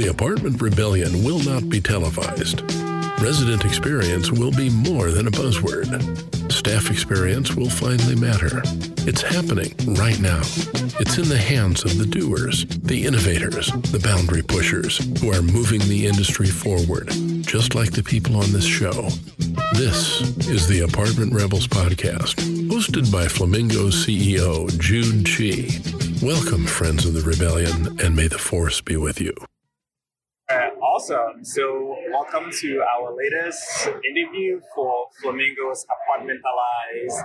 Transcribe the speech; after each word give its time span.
The 0.00 0.08
Apartment 0.08 0.62
Rebellion 0.62 1.22
will 1.22 1.40
not 1.40 1.68
be 1.68 1.78
televised. 1.78 2.62
Resident 3.20 3.66
experience 3.66 4.30
will 4.30 4.50
be 4.50 4.70
more 4.70 5.10
than 5.10 5.26
a 5.26 5.30
buzzword. 5.30 5.90
Staff 6.50 6.90
experience 6.90 7.54
will 7.54 7.68
finally 7.68 8.16
matter. 8.16 8.62
It's 9.06 9.20
happening 9.20 9.74
right 9.96 10.18
now. 10.18 10.40
It's 11.00 11.18
in 11.18 11.28
the 11.28 11.36
hands 11.36 11.84
of 11.84 11.98
the 11.98 12.06
doers, 12.06 12.64
the 12.78 13.04
innovators, 13.04 13.66
the 13.92 14.00
boundary 14.02 14.40
pushers 14.40 14.96
who 15.20 15.34
are 15.34 15.42
moving 15.42 15.80
the 15.80 16.06
industry 16.06 16.46
forward, 16.46 17.10
just 17.42 17.74
like 17.74 17.92
the 17.92 18.02
people 18.02 18.36
on 18.36 18.50
this 18.52 18.64
show. 18.64 19.10
This 19.74 20.22
is 20.48 20.66
the 20.66 20.80
Apartment 20.80 21.34
Rebels 21.34 21.66
podcast, 21.66 22.36
hosted 22.70 23.12
by 23.12 23.28
Flamingo's 23.28 24.06
CEO, 24.06 24.66
Jude 24.80 25.26
Chi. 25.28 25.68
Welcome, 26.26 26.64
friends 26.64 27.04
of 27.04 27.12
the 27.12 27.20
rebellion, 27.20 28.00
and 28.00 28.16
may 28.16 28.28
the 28.28 28.38
force 28.38 28.80
be 28.80 28.96
with 28.96 29.20
you. 29.20 29.34
Awesome. 31.00 31.42
So, 31.42 31.96
welcome 32.12 32.50
to 32.60 32.82
our 32.84 33.16
latest 33.16 33.88
interview 34.04 34.60
for 34.74 35.06
Flamingo's 35.22 35.86
Apartmentalize 35.88 37.16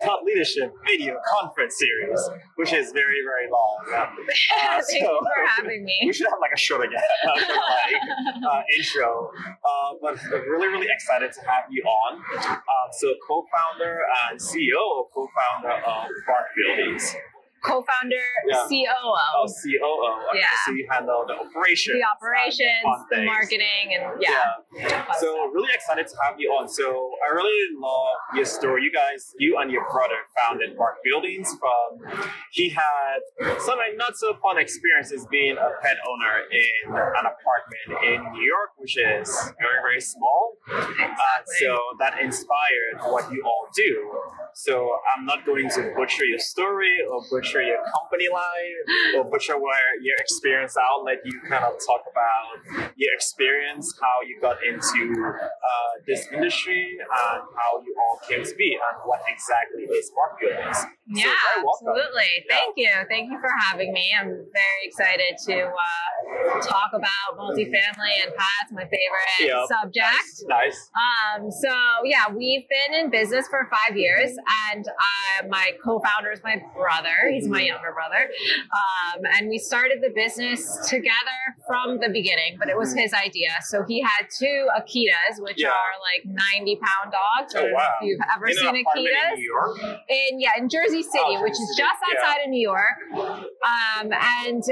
Top 0.00 0.20
Leadership 0.24 0.72
Video 0.86 1.16
Conference 1.36 1.74
Series, 1.76 2.20
which 2.54 2.72
is 2.72 2.92
very, 2.92 3.18
very 3.26 3.50
long. 3.50 3.74
Um, 3.96 4.78
uh, 4.78 4.82
Thank 4.88 5.02
you 5.02 5.08
for 5.08 5.46
having 5.56 5.84
me. 5.84 5.92
We 6.06 6.12
should 6.12 6.28
have 6.28 6.38
like 6.40 6.52
a 6.54 6.58
short 6.58 6.86
again, 6.86 7.02
like, 7.26 8.46
uh, 8.46 8.62
intro. 8.78 9.30
Uh, 9.42 9.94
but 10.00 10.22
really, 10.30 10.68
really 10.68 10.86
excited 10.88 11.32
to 11.32 11.40
have 11.40 11.64
you 11.68 11.82
on. 11.82 12.22
Uh, 12.38 12.60
so, 12.92 13.12
co-founder 13.26 14.02
and 14.30 14.38
CEO, 14.38 15.10
co-founder 15.12 15.74
of 15.84 16.06
Bark 16.28 16.46
Buildings 16.54 17.16
co-founder, 17.62 18.26
yeah. 18.48 18.66
COO. 18.68 19.14
Oh, 19.36 19.46
COO. 19.48 20.38
Yeah. 20.38 20.46
So 20.64 20.72
you 20.72 20.86
handle 20.90 21.24
the 21.26 21.34
operations, 21.34 21.96
the 21.98 22.06
operations, 22.06 22.86
the, 23.10 23.16
the 23.16 23.24
marketing, 23.24 23.94
and 23.94 24.20
yeah. 24.20 24.60
yeah. 24.74 25.04
So 25.18 25.50
really 25.52 25.72
excited 25.74 26.06
to 26.06 26.16
have 26.24 26.38
you 26.38 26.50
on. 26.50 26.68
So 26.68 26.84
I 27.26 27.34
really 27.34 27.76
love 27.78 28.16
your 28.34 28.44
story. 28.44 28.82
You 28.84 28.92
guys, 28.92 29.34
you 29.38 29.58
and 29.58 29.70
your 29.70 29.84
brother 29.90 30.20
founded 30.36 30.76
Bark 30.76 30.96
Buildings. 31.04 31.48
From 31.58 32.22
he 32.52 32.70
had 32.70 33.20
some 33.60 33.78
not 33.96 34.16
so 34.16 34.34
fun 34.42 34.58
experiences 34.58 35.26
being 35.30 35.56
a 35.56 35.70
pet 35.82 35.96
owner 36.06 36.34
in 36.50 36.94
an 36.94 37.26
apartment 37.26 37.88
in 38.04 38.32
New 38.32 38.46
York, 38.46 38.70
which 38.78 38.96
is 38.96 39.28
very 39.58 39.80
very 39.82 40.00
small. 40.00 40.58
Exactly. 40.68 41.06
Uh, 41.06 41.42
so 41.60 41.78
that 41.98 42.20
inspired 42.20 43.00
what 43.02 43.32
you 43.32 43.42
all 43.44 43.68
do. 43.74 44.12
So 44.54 44.88
I'm 45.14 45.26
not 45.26 45.44
going 45.44 45.68
to 45.70 45.92
butcher 45.96 46.24
your 46.24 46.38
story 46.38 46.98
or 47.10 47.22
butcher 47.30 47.45
your 47.54 47.78
company 47.84 48.28
line 48.32 49.16
or 49.16 49.24
butcher 49.24 49.58
where 49.58 49.90
your 50.02 50.16
experience. 50.18 50.76
I'll 50.76 51.04
let 51.04 51.18
you 51.24 51.40
kind 51.48 51.64
of 51.64 51.74
talk 51.86 52.02
about 52.10 52.92
your 52.96 53.12
experience, 53.14 53.94
how 54.00 54.22
you 54.26 54.40
got 54.40 54.58
into 54.64 55.14
uh, 55.14 55.92
this 56.06 56.26
industry, 56.32 56.98
and 57.00 57.08
how 57.10 57.82
you 57.84 57.94
all 57.96 58.18
came 58.28 58.44
to 58.44 58.54
be, 58.56 58.74
and 58.74 58.96
what 59.04 59.20
exactly 59.28 59.82
is 59.84 60.10
Bark 60.14 60.40
Buildings. 60.40 60.78
Yeah, 61.08 61.30
so 61.54 61.62
absolutely. 61.62 62.30
Yeah. 62.48 62.56
Thank 62.56 62.74
you. 62.76 62.90
Thank 63.08 63.30
you 63.30 63.38
for 63.38 63.50
having 63.70 63.92
me. 63.92 64.10
I'm 64.18 64.28
very 64.28 64.82
excited 64.82 65.38
to 65.46 65.70
uh, 65.70 66.60
talk 66.62 66.90
about 66.94 67.38
multifamily 67.38 68.14
and 68.24 68.34
pets, 68.34 68.72
my 68.72 68.82
favorite 68.82 69.38
yep. 69.40 69.68
subject. 69.68 70.26
Nice. 70.48 70.90
Um, 70.98 71.50
so 71.50 71.70
yeah, 72.04 72.26
we've 72.34 72.66
been 72.68 72.98
in 72.98 73.10
business 73.10 73.46
for 73.48 73.68
five 73.70 73.96
years 73.96 74.30
and 74.72 74.86
uh, 74.88 75.46
my 75.48 75.72
co-founder 75.84 76.32
is 76.32 76.40
my 76.42 76.56
brother. 76.74 77.30
He's 77.36 77.48
my 77.48 77.60
younger 77.60 77.92
brother, 77.92 78.30
um, 78.72 79.20
and 79.36 79.48
we 79.48 79.58
started 79.58 79.98
the 80.00 80.12
business 80.14 80.64
together 80.88 81.40
from 81.66 82.00
the 82.00 82.08
beginning. 82.08 82.56
But 82.58 82.68
it 82.68 82.76
was 82.76 82.94
his 82.94 83.12
idea. 83.12 83.52
So 83.68 83.84
he 83.86 84.00
had 84.00 84.28
two 84.32 84.68
Akitas, 84.72 85.36
which 85.38 85.60
yeah. 85.60 85.68
are 85.68 85.94
like 86.00 86.24
ninety 86.24 86.80
pound 86.80 87.12
dogs. 87.12 87.52
Oh, 87.56 87.68
wow. 87.68 87.88
If 88.00 88.08
you've 88.08 88.20
ever 88.34 88.46
in 88.48 88.56
seen 88.56 88.74
Akitas, 88.74 89.32
in 89.32 89.34
New 89.36 89.52
York. 89.52 89.76
In 90.08 90.40
yeah, 90.40 90.56
in 90.56 90.68
Jersey 90.68 91.02
City, 91.02 91.36
oh, 91.36 91.42
which 91.42 91.52
is 91.52 91.74
just 91.76 92.00
outside 92.08 92.40
yeah. 92.40 92.44
of 92.44 92.50
New 92.50 92.64
York. 92.64 92.96
Um, 93.12 94.12
and 94.12 94.62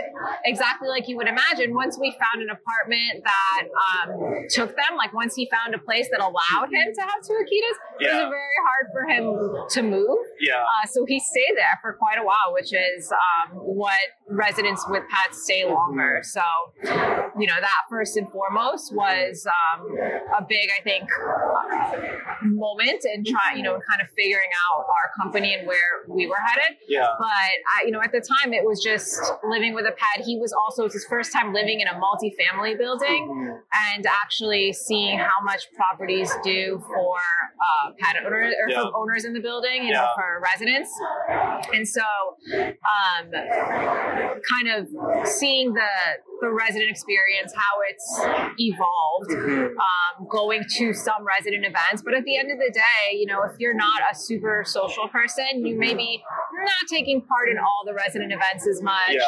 exactly 0.44 0.88
like 0.88 1.08
you 1.08 1.16
would 1.16 1.28
imagine, 1.28 1.74
once 1.74 1.98
we 2.00 2.16
found 2.16 2.40
an 2.40 2.48
apartment 2.48 3.24
that 3.24 3.68
um, 3.68 4.46
took 4.48 4.70
them, 4.76 4.96
like 4.96 5.12
once 5.12 5.34
he 5.34 5.48
found 5.50 5.74
a 5.74 5.78
place 5.78 6.08
that 6.10 6.20
allowed 6.20 6.72
him 6.72 6.94
to 6.94 7.02
have 7.02 7.20
two 7.26 7.34
Akitas, 7.34 7.76
yeah. 8.00 8.08
it 8.08 8.14
was 8.22 8.30
very 8.30 8.58
hard 8.64 8.86
for 8.94 9.02
him 9.10 9.24
to 9.68 9.82
move. 9.82 10.24
Yeah. 10.40 10.62
Uh, 10.62 10.86
so 10.88 11.04
he 11.04 11.20
stayed 11.20 11.56
there 11.56 11.76
for 11.82 11.92
quite 11.94 12.18
a 12.18 12.24
while, 12.24 12.53
which 12.54 12.72
is 12.72 13.12
um, 13.12 13.58
what 13.58 13.92
residents 14.28 14.84
with 14.88 15.02
pets 15.10 15.42
stay 15.44 15.64
longer. 15.64 16.20
So, 16.22 16.42
you 17.38 17.46
know, 17.46 17.58
that 17.60 17.80
first 17.90 18.16
and 18.16 18.30
foremost 18.30 18.94
was 18.94 19.46
um, 19.46 19.86
a 20.38 20.42
big, 20.48 20.68
I 20.78 20.82
think, 20.82 21.08
moment 22.42 23.04
in 23.12 23.24
trying, 23.24 23.58
you 23.58 23.62
know, 23.62 23.78
kind 23.90 24.00
of 24.00 24.08
figuring 24.16 24.50
out 24.70 24.84
our 24.86 25.10
company 25.22 25.54
and 25.54 25.66
where 25.66 26.04
we 26.08 26.26
were 26.26 26.38
headed. 26.54 26.78
Yeah. 26.88 27.06
But, 27.18 27.26
I, 27.26 27.84
you 27.86 27.90
know, 27.90 28.00
at 28.00 28.12
the 28.12 28.20
time 28.20 28.52
it 28.52 28.64
was 28.64 28.82
just 28.82 29.20
living 29.48 29.74
with 29.74 29.86
a 29.86 29.92
pet. 29.92 30.24
He 30.24 30.38
was 30.38 30.52
also, 30.52 30.84
it's 30.84 30.94
his 30.94 31.06
first 31.06 31.32
time 31.32 31.52
living 31.52 31.80
in 31.80 31.88
a 31.88 31.98
multi-family 31.98 32.76
building 32.76 33.28
mm-hmm. 33.28 33.94
and 33.94 34.06
actually 34.06 34.72
seeing 34.72 35.18
how 35.18 35.42
much 35.42 35.66
properties 35.76 36.32
do 36.42 36.82
for 36.86 37.16
uh, 37.18 37.92
pet 38.00 38.16
owners 38.24 38.54
or 38.60 38.70
yeah. 38.70 38.82
for 38.82 38.96
owners 38.96 39.24
in 39.24 39.32
the 39.32 39.40
building, 39.40 39.84
you 39.84 39.92
yeah. 39.92 40.00
know, 40.00 40.08
for 40.14 40.40
residents. 40.42 40.90
And 41.72 41.86
so, 41.86 42.02
um, 42.52 43.30
kind 43.30 44.68
of 44.68 45.26
seeing 45.26 45.72
the 45.72 45.88
the 46.44 46.52
resident 46.52 46.90
experience, 46.90 47.52
how 47.54 47.74
it's 47.88 48.20
evolved, 48.60 49.30
mm-hmm. 49.30 49.78
um, 49.78 50.28
going 50.28 50.62
to 50.76 50.92
some 50.92 51.24
resident 51.24 51.64
events. 51.64 52.02
But 52.04 52.14
at 52.14 52.24
the 52.24 52.36
end 52.36 52.52
of 52.52 52.58
the 52.58 52.70
day, 52.72 53.16
you 53.16 53.26
know, 53.26 53.42
if 53.42 53.58
you're 53.58 53.74
not 53.74 54.02
a 54.10 54.14
super 54.14 54.62
social 54.66 55.08
person, 55.08 55.64
you 55.64 55.78
may 55.78 55.94
be 55.94 56.22
not 56.52 56.88
taking 56.90 57.22
part 57.22 57.48
in 57.48 57.58
all 57.58 57.82
the 57.86 57.94
resident 57.94 58.32
events 58.32 58.66
as 58.68 58.82
much. 58.82 59.10
Yeah. 59.10 59.22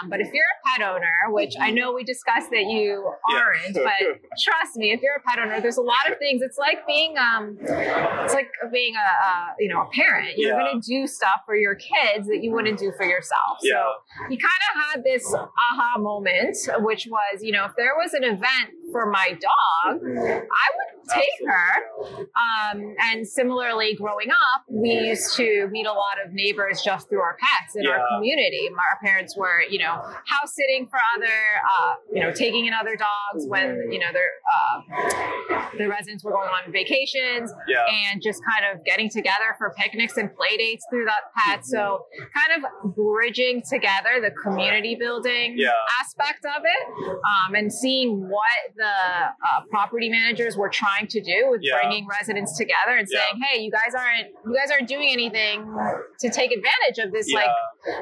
Um, 0.00 0.08
but 0.08 0.20
if 0.20 0.32
you're 0.32 0.44
a 0.44 0.78
pet 0.78 0.88
owner, 0.88 1.12
which 1.28 1.54
I 1.60 1.70
know 1.70 1.92
we 1.92 2.04
discussed 2.04 2.50
that 2.50 2.64
you 2.64 3.12
aren't, 3.30 3.76
yeah. 3.76 3.82
but 3.84 4.20
trust 4.42 4.76
me, 4.76 4.92
if 4.92 5.02
you're 5.02 5.16
a 5.16 5.20
pet 5.20 5.38
owner, 5.38 5.60
there's 5.60 5.76
a 5.76 5.82
lot 5.82 6.10
of 6.10 6.18
things. 6.18 6.40
It's 6.42 6.58
like 6.58 6.86
being, 6.86 7.16
um, 7.18 7.58
it's 7.60 8.34
like 8.34 8.50
being 8.72 8.94
a, 8.96 8.98
a 8.98 9.54
you 9.58 9.68
know 9.68 9.82
a 9.82 9.88
parent. 9.92 10.38
You're 10.38 10.56
yeah. 10.56 10.64
going 10.64 10.80
to 10.80 10.86
do 10.86 11.06
stuff 11.06 11.42
for 11.44 11.54
your 11.54 11.74
kids 11.74 12.26
that 12.28 12.40
you 12.42 12.50
wouldn't 12.52 12.78
do 12.78 12.92
for 12.96 13.04
yourself. 13.04 13.58
So 13.60 13.92
you 14.30 14.38
kind 14.38 14.62
of 14.70 14.84
had 14.86 15.04
this 15.04 15.24
aha 15.34 15.98
moment 15.98 16.56
which 16.78 17.06
was, 17.06 17.42
you 17.42 17.52
know, 17.52 17.64
if 17.64 17.72
there 17.76 17.94
was 17.96 18.14
an 18.14 18.24
event 18.24 18.70
for 18.90 19.10
my 19.10 19.30
dog, 19.30 20.00
I 20.02 20.66
would 20.76 21.08
take 21.08 21.48
her. 21.48 22.22
Um, 22.22 22.94
and 23.00 23.26
similarly, 23.26 23.94
growing 23.94 24.30
up, 24.30 24.64
we 24.68 24.90
used 24.90 25.34
to 25.36 25.68
meet 25.70 25.86
a 25.86 25.92
lot 25.92 26.24
of 26.24 26.32
neighbors 26.32 26.82
just 26.82 27.08
through 27.08 27.20
our 27.20 27.36
pets 27.36 27.76
in 27.76 27.84
yeah. 27.84 27.90
our 27.90 28.08
community. 28.16 28.68
Our 28.70 28.98
parents 29.02 29.36
were, 29.36 29.62
you 29.68 29.78
know, 29.78 29.94
house 29.94 30.54
sitting 30.54 30.88
for 30.88 30.98
other, 31.16 31.26
uh, 31.26 31.94
you 32.12 32.20
know, 32.22 32.32
taking 32.32 32.66
in 32.66 32.74
other 32.74 32.96
dogs 32.96 33.46
when, 33.46 33.88
you 33.90 33.98
know, 33.98 34.12
their 34.12 34.30
uh, 34.52 35.61
the 35.78 35.88
residents 35.88 36.24
were 36.24 36.32
going 36.32 36.48
on 36.48 36.72
vacations 36.72 37.52
yeah. 37.68 37.84
and 37.88 38.22
just 38.22 38.40
kind 38.44 38.72
of 38.72 38.84
getting 38.84 39.08
together 39.08 39.54
for 39.58 39.74
picnics 39.78 40.16
and 40.16 40.34
play 40.34 40.56
dates 40.56 40.84
through 40.90 41.04
that 41.04 41.32
pet. 41.36 41.64
So 41.64 42.06
kind 42.34 42.64
of 42.64 42.94
bridging 42.94 43.62
together 43.68 44.20
the 44.20 44.32
community 44.42 44.94
building 44.94 45.54
yeah. 45.56 45.70
aspect 46.00 46.44
of 46.44 46.62
it 46.64 46.82
um, 47.08 47.54
and 47.54 47.72
seeing 47.72 48.28
what 48.28 48.60
the 48.76 48.84
uh, 48.84 49.60
property 49.70 50.08
managers 50.08 50.56
were 50.56 50.68
trying 50.68 51.06
to 51.08 51.20
do 51.20 51.48
with 51.50 51.60
yeah. 51.62 51.80
bringing 51.80 52.06
residents 52.06 52.56
together 52.56 52.96
and 52.96 53.08
saying, 53.08 53.40
"Hey, 53.48 53.60
you 53.60 53.70
guys 53.70 53.94
aren't 53.94 54.28
you 54.44 54.54
guys 54.54 54.70
aren't 54.70 54.88
doing 54.88 55.10
anything 55.12 55.64
to 56.20 56.30
take 56.30 56.50
advantage 56.52 56.98
of 57.04 57.12
this 57.12 57.30
like 57.32 57.48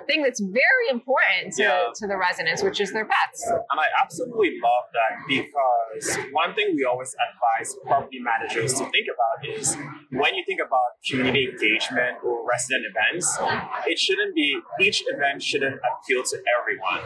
thing 0.06 0.22
that's 0.22 0.40
very 0.40 0.88
important 0.90 1.54
to, 1.56 1.92
to 1.94 2.06
the 2.06 2.16
residents, 2.16 2.62
which 2.62 2.80
is 2.80 2.92
their 2.92 3.06
pets." 3.06 3.46
And 3.48 3.78
I 3.78 3.86
absolutely 4.02 4.58
love 4.62 4.86
that 4.92 5.12
because 5.28 6.18
one 6.32 6.54
thing 6.54 6.74
we 6.74 6.84
always 6.84 7.14
advise 7.14 7.59
property 7.86 8.18
managers 8.20 8.74
to 8.74 8.84
think 8.90 9.06
about 9.08 9.36
is 9.58 9.76
when 10.10 10.34
you 10.34 10.44
think 10.46 10.60
about 10.60 11.00
community 11.08 11.48
engagement 11.50 12.18
or 12.24 12.44
resident 12.46 12.84
events, 12.90 13.26
it 13.86 13.98
shouldn't 13.98 14.34
be 14.34 14.58
each 14.80 15.02
event 15.08 15.42
shouldn't 15.42 15.80
appeal 15.80 16.22
to 16.22 16.36
everyone. 16.58 17.00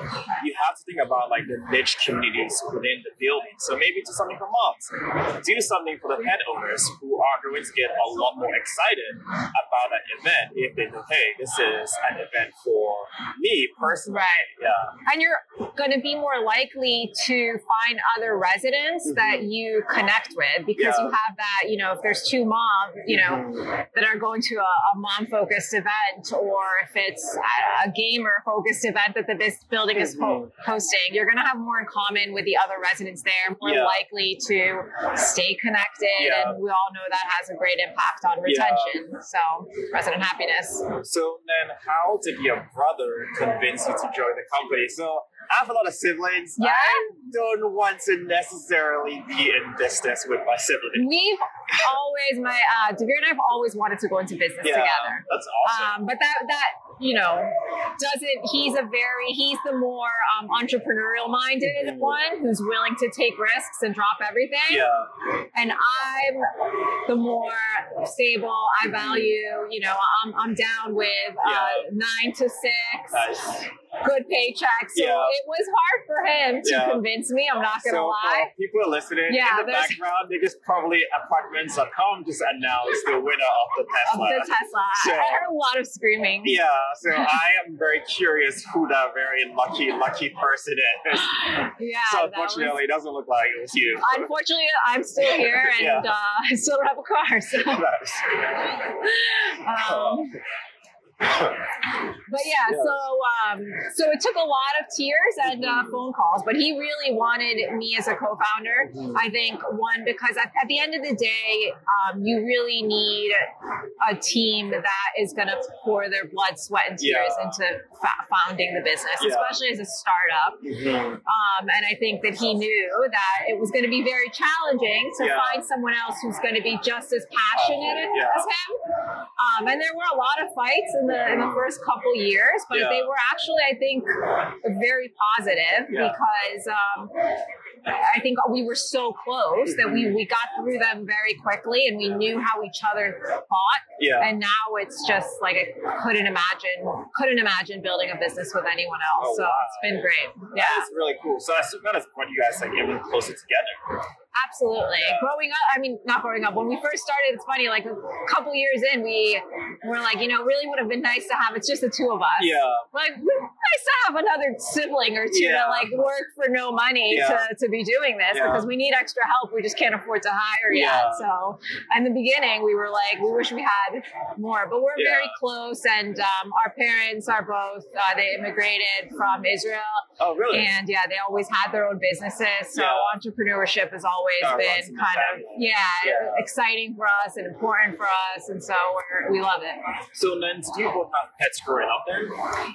You 0.45 0.55
have 0.67 0.77
to 0.77 0.83
think 0.85 1.01
about 1.05 1.31
like 1.31 1.45
the 1.47 1.59
niche 1.71 1.97
communities 2.05 2.55
within 2.73 3.03
the 3.05 3.13
building. 3.19 3.57
So 3.59 3.75
maybe 3.75 4.03
do 4.05 4.13
something 4.13 4.39
for 4.39 4.49
moms, 4.49 5.43
do 5.45 5.61
something 5.61 5.99
for 6.01 6.17
the 6.17 6.23
pet 6.23 6.41
owners 6.55 6.83
who 7.01 7.17
are 7.19 7.39
going 7.43 7.63
to 7.63 7.73
get 7.77 7.91
a 7.91 8.07
lot 8.19 8.37
more 8.37 8.55
excited 8.55 9.21
about 9.21 9.87
that 9.91 10.05
event 10.19 10.47
if 10.55 10.77
they 10.77 10.87
know, 10.91 11.05
hey, 11.11 11.35
this 11.39 11.51
is 11.59 11.91
an 12.11 12.21
event 12.21 12.53
for 12.65 12.95
me 13.39 13.69
personally. 13.79 14.21
Right. 14.21 14.49
Yeah. 14.61 15.13
And 15.13 15.23
you're 15.23 15.43
going 15.77 15.93
to 15.93 16.01
be 16.01 16.15
more 16.15 16.43
likely 16.45 17.13
to 17.27 17.59
find 17.59 17.99
other 18.17 18.37
residents 18.39 19.07
mm-hmm. 19.07 19.15
that 19.15 19.43
you 19.43 19.83
connect 19.91 20.35
with 20.37 20.44
because 20.67 20.95
yeah. 20.99 21.05
you 21.05 21.11
have 21.11 21.37
that, 21.37 21.71
you 21.71 21.77
know, 21.77 21.93
if 21.93 22.01
there's 22.03 22.23
two 22.23 22.45
moms, 22.45 22.95
you 23.07 23.17
know, 23.17 23.33
mm-hmm. 23.45 23.83
that 23.95 24.05
are 24.05 24.19
going 24.19 24.41
to 24.43 24.55
a, 24.57 24.61
a 24.61 24.99
mom 24.99 25.27
focused 25.27 25.75
event 25.75 26.33
or 26.33 26.63
if 26.83 26.91
it's 26.95 27.37
a, 27.37 27.89
a 27.89 27.93
gamer 27.93 28.43
focused 28.45 28.85
event 28.85 29.15
that 29.15 29.27
the 29.27 29.35
this 29.35 29.59
building 29.71 29.97
is 29.97 30.15
po- 30.15 30.51
mm-hmm. 30.51 30.71
hosting, 30.71 31.13
you're 31.13 31.27
going 31.27 31.37
to 31.37 31.45
have 31.47 31.59
more 31.59 31.81
in 31.81 31.87
common 31.87 32.33
with 32.33 32.45
the 32.45 32.57
other 32.57 32.77
residents 32.83 33.23
there, 33.23 33.57
more 33.61 33.71
Yeah. 33.71 33.85
likely 33.85 34.39
to 34.49 34.83
stay 35.17 35.55
connected. 35.61 36.09
Yeah. 36.21 36.51
And 36.51 36.63
we 36.63 36.71
all 36.71 36.91
know 36.95 37.05
that 37.11 37.27
has 37.39 37.51
a 37.51 37.55
great 37.55 37.79
impact 37.79 38.25
on 38.25 38.41
retention. 38.41 39.21
So, 39.21 39.69
resident 39.93 40.23
happiness. 40.23 40.83
So 41.03 41.39
then, 41.47 41.77
how 41.85 42.19
did 42.23 42.39
your 42.41 42.69
brother 42.75 43.27
convince 43.37 43.87
you 43.87 43.95
to 43.95 44.09
join 44.15 44.35
the 44.37 44.47
company? 44.51 44.89
So 44.89 45.21
I 45.55 45.59
have 45.61 45.71
a 45.71 45.73
lot 45.73 45.87
of 45.87 45.95
siblings. 45.95 46.57
Yeah. 46.59 46.71
I 46.71 47.11
don't 47.33 47.73
want 47.75 48.01
to 48.07 48.25
necessarily 48.27 49.23
be 49.29 49.51
in 49.51 49.75
business 49.79 50.27
with 50.29 50.41
my 50.47 50.57
siblings. 50.57 51.07
We've 51.09 51.39
always, 51.89 52.43
my, 52.43 52.59
uh, 52.59 52.93
Devere 52.93 53.17
and 53.19 53.27
I 53.27 53.29
have 53.29 53.39
always 53.51 53.75
wanted 53.77 53.99
to 54.01 54.09
go 54.09 54.19
into 54.19 54.35
business 54.35 54.65
Yeah, 54.65 54.75
together. 54.83 55.15
that's 55.31 55.47
awesome. 55.67 56.01
Um, 56.03 56.07
but 56.07 56.17
that 56.21 56.35
that 56.49 56.69
you 57.01 57.15
know 57.15 57.43
doesn't. 58.01 58.41
He's 58.53 58.75
a 58.75 58.83
very 58.83 59.29
he's 59.29 59.59
the 59.65 59.77
more 59.77 60.11
um, 60.39 60.49
entrepreneurial 60.49 61.29
minded 61.29 61.87
Mhm. 61.87 61.99
one 61.99 62.41
who's 62.41 62.61
willing 62.61 62.95
to 63.01 63.11
take 63.11 63.35
risks 63.39 63.83
and 63.83 63.95
drop 63.95 64.19
everything. 64.27 64.59
yeah, 64.71 65.45
And 65.57 65.73
I'm 65.73 66.35
the 67.09 67.17
more 67.17 67.51
stable. 68.05 68.55
I 68.83 68.89
value. 68.89 69.67
You 69.71 69.81
know, 69.81 69.97
I'm 70.25 70.35
I'm 70.37 70.55
down 70.55 70.95
with 70.95 71.35
uh, 71.47 71.69
nine 71.93 72.33
to 72.35 72.49
six, 72.49 73.13
nice. 73.13 73.65
Good 74.05 74.25
paycheck. 74.29 74.91
So 74.95 75.05
Yeah. 75.05 75.15
it 75.39 75.45
was 75.47 75.65
hard 75.71 76.01
for 76.07 76.19
him 76.27 76.63
to 76.63 76.71
Yeah. 76.71 76.91
convince 76.91 77.31
me. 77.33 77.49
I'm 77.53 77.63
not 77.63 77.83
gonna 77.85 77.97
So 77.99 78.07
lie. 78.09 78.51
for 78.51 78.57
people 78.59 78.81
are 78.87 78.91
listening 78.91 79.33
Yeah, 79.33 79.51
in 79.61 79.67
the 79.67 79.73
there's- 79.73 79.89
background, 79.89 80.29
they 80.31 80.39
just 80.39 80.61
probably 80.63 81.03
apartments.com 81.15 82.25
just 82.27 82.43
announced 82.43 83.05
the 83.07 83.19
winner 83.21 83.51
of 83.63 83.69
the 83.79 83.85
Tesla. 83.85 84.25
Of 84.25 84.47
the 84.47 84.53
Tesla, 84.53 84.85
So- 85.05 85.13
I 85.15 85.27
heard 85.33 85.49
a 85.49 85.53
lot 85.55 85.79
of 85.79 85.87
screaming. 85.87 86.43
yeah, 86.47 86.69
so 86.97 87.11
I 87.15 87.53
am 87.65 87.77
very 87.79 88.01
curious 88.09 88.65
who 88.73 88.89
that 88.89 89.15
very 89.15 89.45
lucky, 89.55 89.93
lucky 89.93 90.31
person 90.31 90.75
is. 91.13 91.21
Yeah, 91.79 91.99
so 92.11 92.17
that 92.17 92.23
was- 92.25 92.33
unfortunately, 92.57 92.85
it 92.85 92.89
doesn't 92.89 93.13
look 93.13 93.29
like 93.29 93.49
it 93.57 93.61
was 93.63 93.75
you. 93.75 94.01
Unfortunately, 94.17 94.67
I'm 94.87 95.03
still 95.03 95.33
here 95.37 95.71
and 95.81 96.07
uh, 96.07 96.13
I 96.51 96.55
still 96.55 96.77
don't 96.77 96.87
have 96.87 96.99
a 96.99 97.03
car. 97.03 97.41
So, 97.41 97.61
um, 99.95 100.33
but 101.21 102.41
yeah, 102.45 102.53
Yeah. 102.71 102.77
so 102.83 102.95
um, 103.53 103.61
so 103.95 104.11
it 104.11 104.21
took 104.21 104.35
a 104.37 104.39
lot 104.47 104.73
of 104.81 104.87
tears 104.97 105.35
and 105.45 105.65
uh, 105.65 105.83
phone 105.91 106.13
calls, 106.13 106.43
but 106.45 106.57
he 106.57 106.73
really 106.79 107.15
wanted 107.17 107.57
me 107.77 107.97
as 107.99 108.09
a 108.09 108.15
co-founder. 108.15 108.91
Mhm. 108.95 109.15
I 109.17 109.29
think 109.31 109.61
one 109.73 110.05
because 110.05 110.37
at, 110.37 110.53
at 110.61 110.69
the 110.69 110.79
end 110.79 110.95
of 110.95 111.03
the 111.03 111.15
day, 111.15 111.73
um, 112.11 112.25
you 112.25 112.39
really 112.45 112.83
need 112.83 113.33
a 114.11 114.15
team 114.17 114.71
that 114.71 115.09
is 115.19 115.33
going 115.33 115.49
to 115.49 115.59
pour 115.85 116.09
their 116.11 116.25
blood, 116.27 116.59
sweat, 116.59 116.85
and 116.91 116.99
tears 116.99 117.33
Yeah. 117.39 117.45
into 117.45 117.81
fa- 118.01 118.27
founding 118.31 118.75
the 118.75 118.81
business, 118.83 119.17
Yeah. 119.23 119.29
especially 119.31 119.71
as 119.73 119.79
a 119.81 119.87
startup. 119.87 120.61
Mhm. 120.63 121.15
Um, 121.15 121.63
and 121.69 121.87
I 121.87 121.95
think 121.99 122.23
that 122.23 122.35
he 122.35 122.55
knew 122.55 123.09
that 123.11 123.49
it 123.49 123.59
was 123.59 123.71
going 123.71 123.85
to 123.85 123.91
be 123.91 124.03
very 124.03 124.29
challenging 124.31 125.13
to 125.19 125.29
find 125.37 125.65
someone 125.65 125.95
else 125.95 126.17
who's 126.23 126.39
going 126.41 126.55
to 126.55 126.63
be 126.63 126.79
just 126.83 127.13
as 127.13 127.27
passionate 127.31 128.09
as 128.37 128.45
him. 128.45 128.71
Um, 129.61 129.69
and 129.69 129.81
there 129.81 129.95
were 129.95 130.09
a 130.13 130.17
lot 130.17 130.41
of 130.43 130.53
fights 130.55 130.93
in 131.05 131.13
the 131.13 131.33
in 131.33 131.39
the 131.41 131.53
first 131.55 131.85
couple 131.85 132.15
years, 132.17 132.65
but 132.69 132.79
Yeah. 132.79 132.89
they 132.89 133.03
were 133.03 133.21
actually, 133.31 133.63
I 133.69 133.75
think, 133.77 134.05
very 134.81 135.13
positive 135.37 135.93
Yeah. 135.93 136.09
because. 136.09 136.65
Um, 136.69 137.11
I 137.87 138.19
think 138.21 138.39
we 138.49 138.65
were 138.65 138.75
so 138.75 139.13
close 139.13 139.77
that 139.77 139.93
we, 139.93 140.11
we 140.11 140.25
got 140.25 140.49
through 140.57 140.79
them 140.79 141.05
very 141.05 141.35
quickly 141.35 141.87
and 141.87 141.99
we 141.99 142.09
knew 142.09 142.41
how 142.41 142.63
each 142.63 142.81
other 142.91 143.21
thought. 143.29 143.83
Yeah. 144.01 144.25
And 144.25 144.41
now 144.41 144.65
it's 144.81 145.07
just 145.07 145.29
like 145.43 145.57
I 145.57 146.03
couldn't 146.03 146.27
imagine 146.27 146.81
couldn't 147.15 147.39
imagine 147.39 147.83
building 147.83 148.09
a 148.11 148.17
business 148.19 148.53
with 148.55 148.65
anyone 148.73 149.01
else. 149.13 149.29
Oh, 149.33 149.37
so 149.37 149.43
wow. 149.43 149.51
it's 149.69 149.79
been 149.83 150.01
great. 150.01 150.33
Yeah. 150.57 150.65
That's 150.79 150.91
really 150.97 151.17
cool. 151.23 151.39
So 151.41 151.53
that's 151.53 151.77
that 151.85 151.95
has 151.95 152.07
what 152.15 152.29
you 152.31 152.41
guys 152.41 152.59
like 152.63 152.73
even 152.73 152.99
closer 153.01 153.35
together. 153.35 154.01
Absolutely. 154.47 154.99
Growing 155.21 155.51
up, 155.51 155.65
I 155.77 155.79
mean, 155.79 155.99
not 156.05 156.23
growing 156.23 156.45
up, 156.45 156.55
when 156.55 156.67
we 156.69 156.77
first 156.77 157.03
started, 157.05 157.35
it's 157.35 157.45
funny, 157.45 157.69
like 157.69 157.85
a 157.87 157.95
couple 158.29 158.55
years 158.55 158.83
in, 158.93 159.03
we 159.03 159.41
were 159.87 159.99
like, 160.01 160.21
you 160.21 160.29
know, 160.29 160.43
really 160.43 160.67
would 160.69 160.79
have 160.79 160.89
been 160.89 161.03
nice 161.03 161.27
to 161.29 161.35
have, 161.35 161.55
it's 161.57 161.69
just 161.69 161.83
the 161.83 161.91
two 161.91 162.11
of 162.11 162.21
us. 162.21 162.43
Yeah. 162.43 162.57
Like, 162.93 163.13
nice 163.17 163.83
to 163.87 163.93
have 164.07 164.17
another 164.17 164.55
sibling 164.59 165.17
or 165.17 165.27
two 165.27 165.33
Yeah. 165.47 165.65
to 165.65 165.71
like 165.71 165.91
work 165.97 166.27
for 166.35 166.49
no 166.49 166.73
money 166.73 167.15
Yeah. 167.17 167.29
to, 167.49 167.55
to 167.61 167.69
be 167.71 167.85
doing 167.85 168.19
this 168.19 168.35
Yeah. 168.37 168.47
because 168.51 168.67
we 168.67 168.77
need 168.77 168.93
extra 168.93 169.23
help. 169.27 169.53
We 169.55 169.63
just 169.63 169.79
can't 169.79 169.95
afford 169.95 170.23
to 170.23 170.31
hire 170.31 170.73
Yeah. 170.73 171.05
yet. 171.07 171.15
So, 171.19 171.59
in 171.97 172.05
the 172.05 172.11
beginning, 172.11 172.65
we 172.65 172.75
were 172.75 172.91
like, 172.91 173.23
we 173.23 173.31
wish 173.31 173.53
we 173.53 173.63
had 173.63 174.03
more, 174.37 174.67
but 174.69 174.83
we're 174.83 174.99
very 175.05 175.31
close. 175.39 175.83
And 175.87 176.19
um, 176.19 176.53
our 176.65 176.73
parents 176.77 177.29
are 177.29 177.43
both, 177.43 177.85
uh, 177.97 178.15
they 178.17 178.35
immigrated 178.39 179.11
from 179.17 179.45
Israel. 179.45 179.81
Oh, 180.21 180.35
really? 180.35 180.67
And 180.67 180.89
yeah, 180.89 181.07
they 181.09 181.17
always 181.27 181.49
had 181.49 181.71
their 181.73 181.87
own 181.89 181.99
businesses. 182.01 182.73
So 182.75 182.85
entrepreneurship 183.15 183.93
has 183.93 184.05
always 184.05 184.24
That 184.43 184.57
runs 184.57 184.65
been 184.65 184.85
in 184.89 184.95
the 184.95 185.01
kind 185.01 185.21
of 185.29 185.35
yeah, 185.59 185.77
Yeah. 186.07 186.41
exciting 186.43 186.95
for 186.97 187.07
us 187.25 187.37
and 187.37 187.47
important 187.47 187.97
for 187.97 188.07
us, 188.07 188.49
and 188.49 188.63
so 188.63 188.75
we're, 188.95 189.33
we 189.33 189.41
love 189.41 189.63
it. 189.63 189.77
so 190.13 190.39
then, 190.41 190.61
did 190.61 190.75
you 190.77 190.89
both 190.93 191.11
have 191.15 191.31
pets 191.41 191.61
growing 191.65 191.89
up 191.89 192.05
there? 192.07 192.25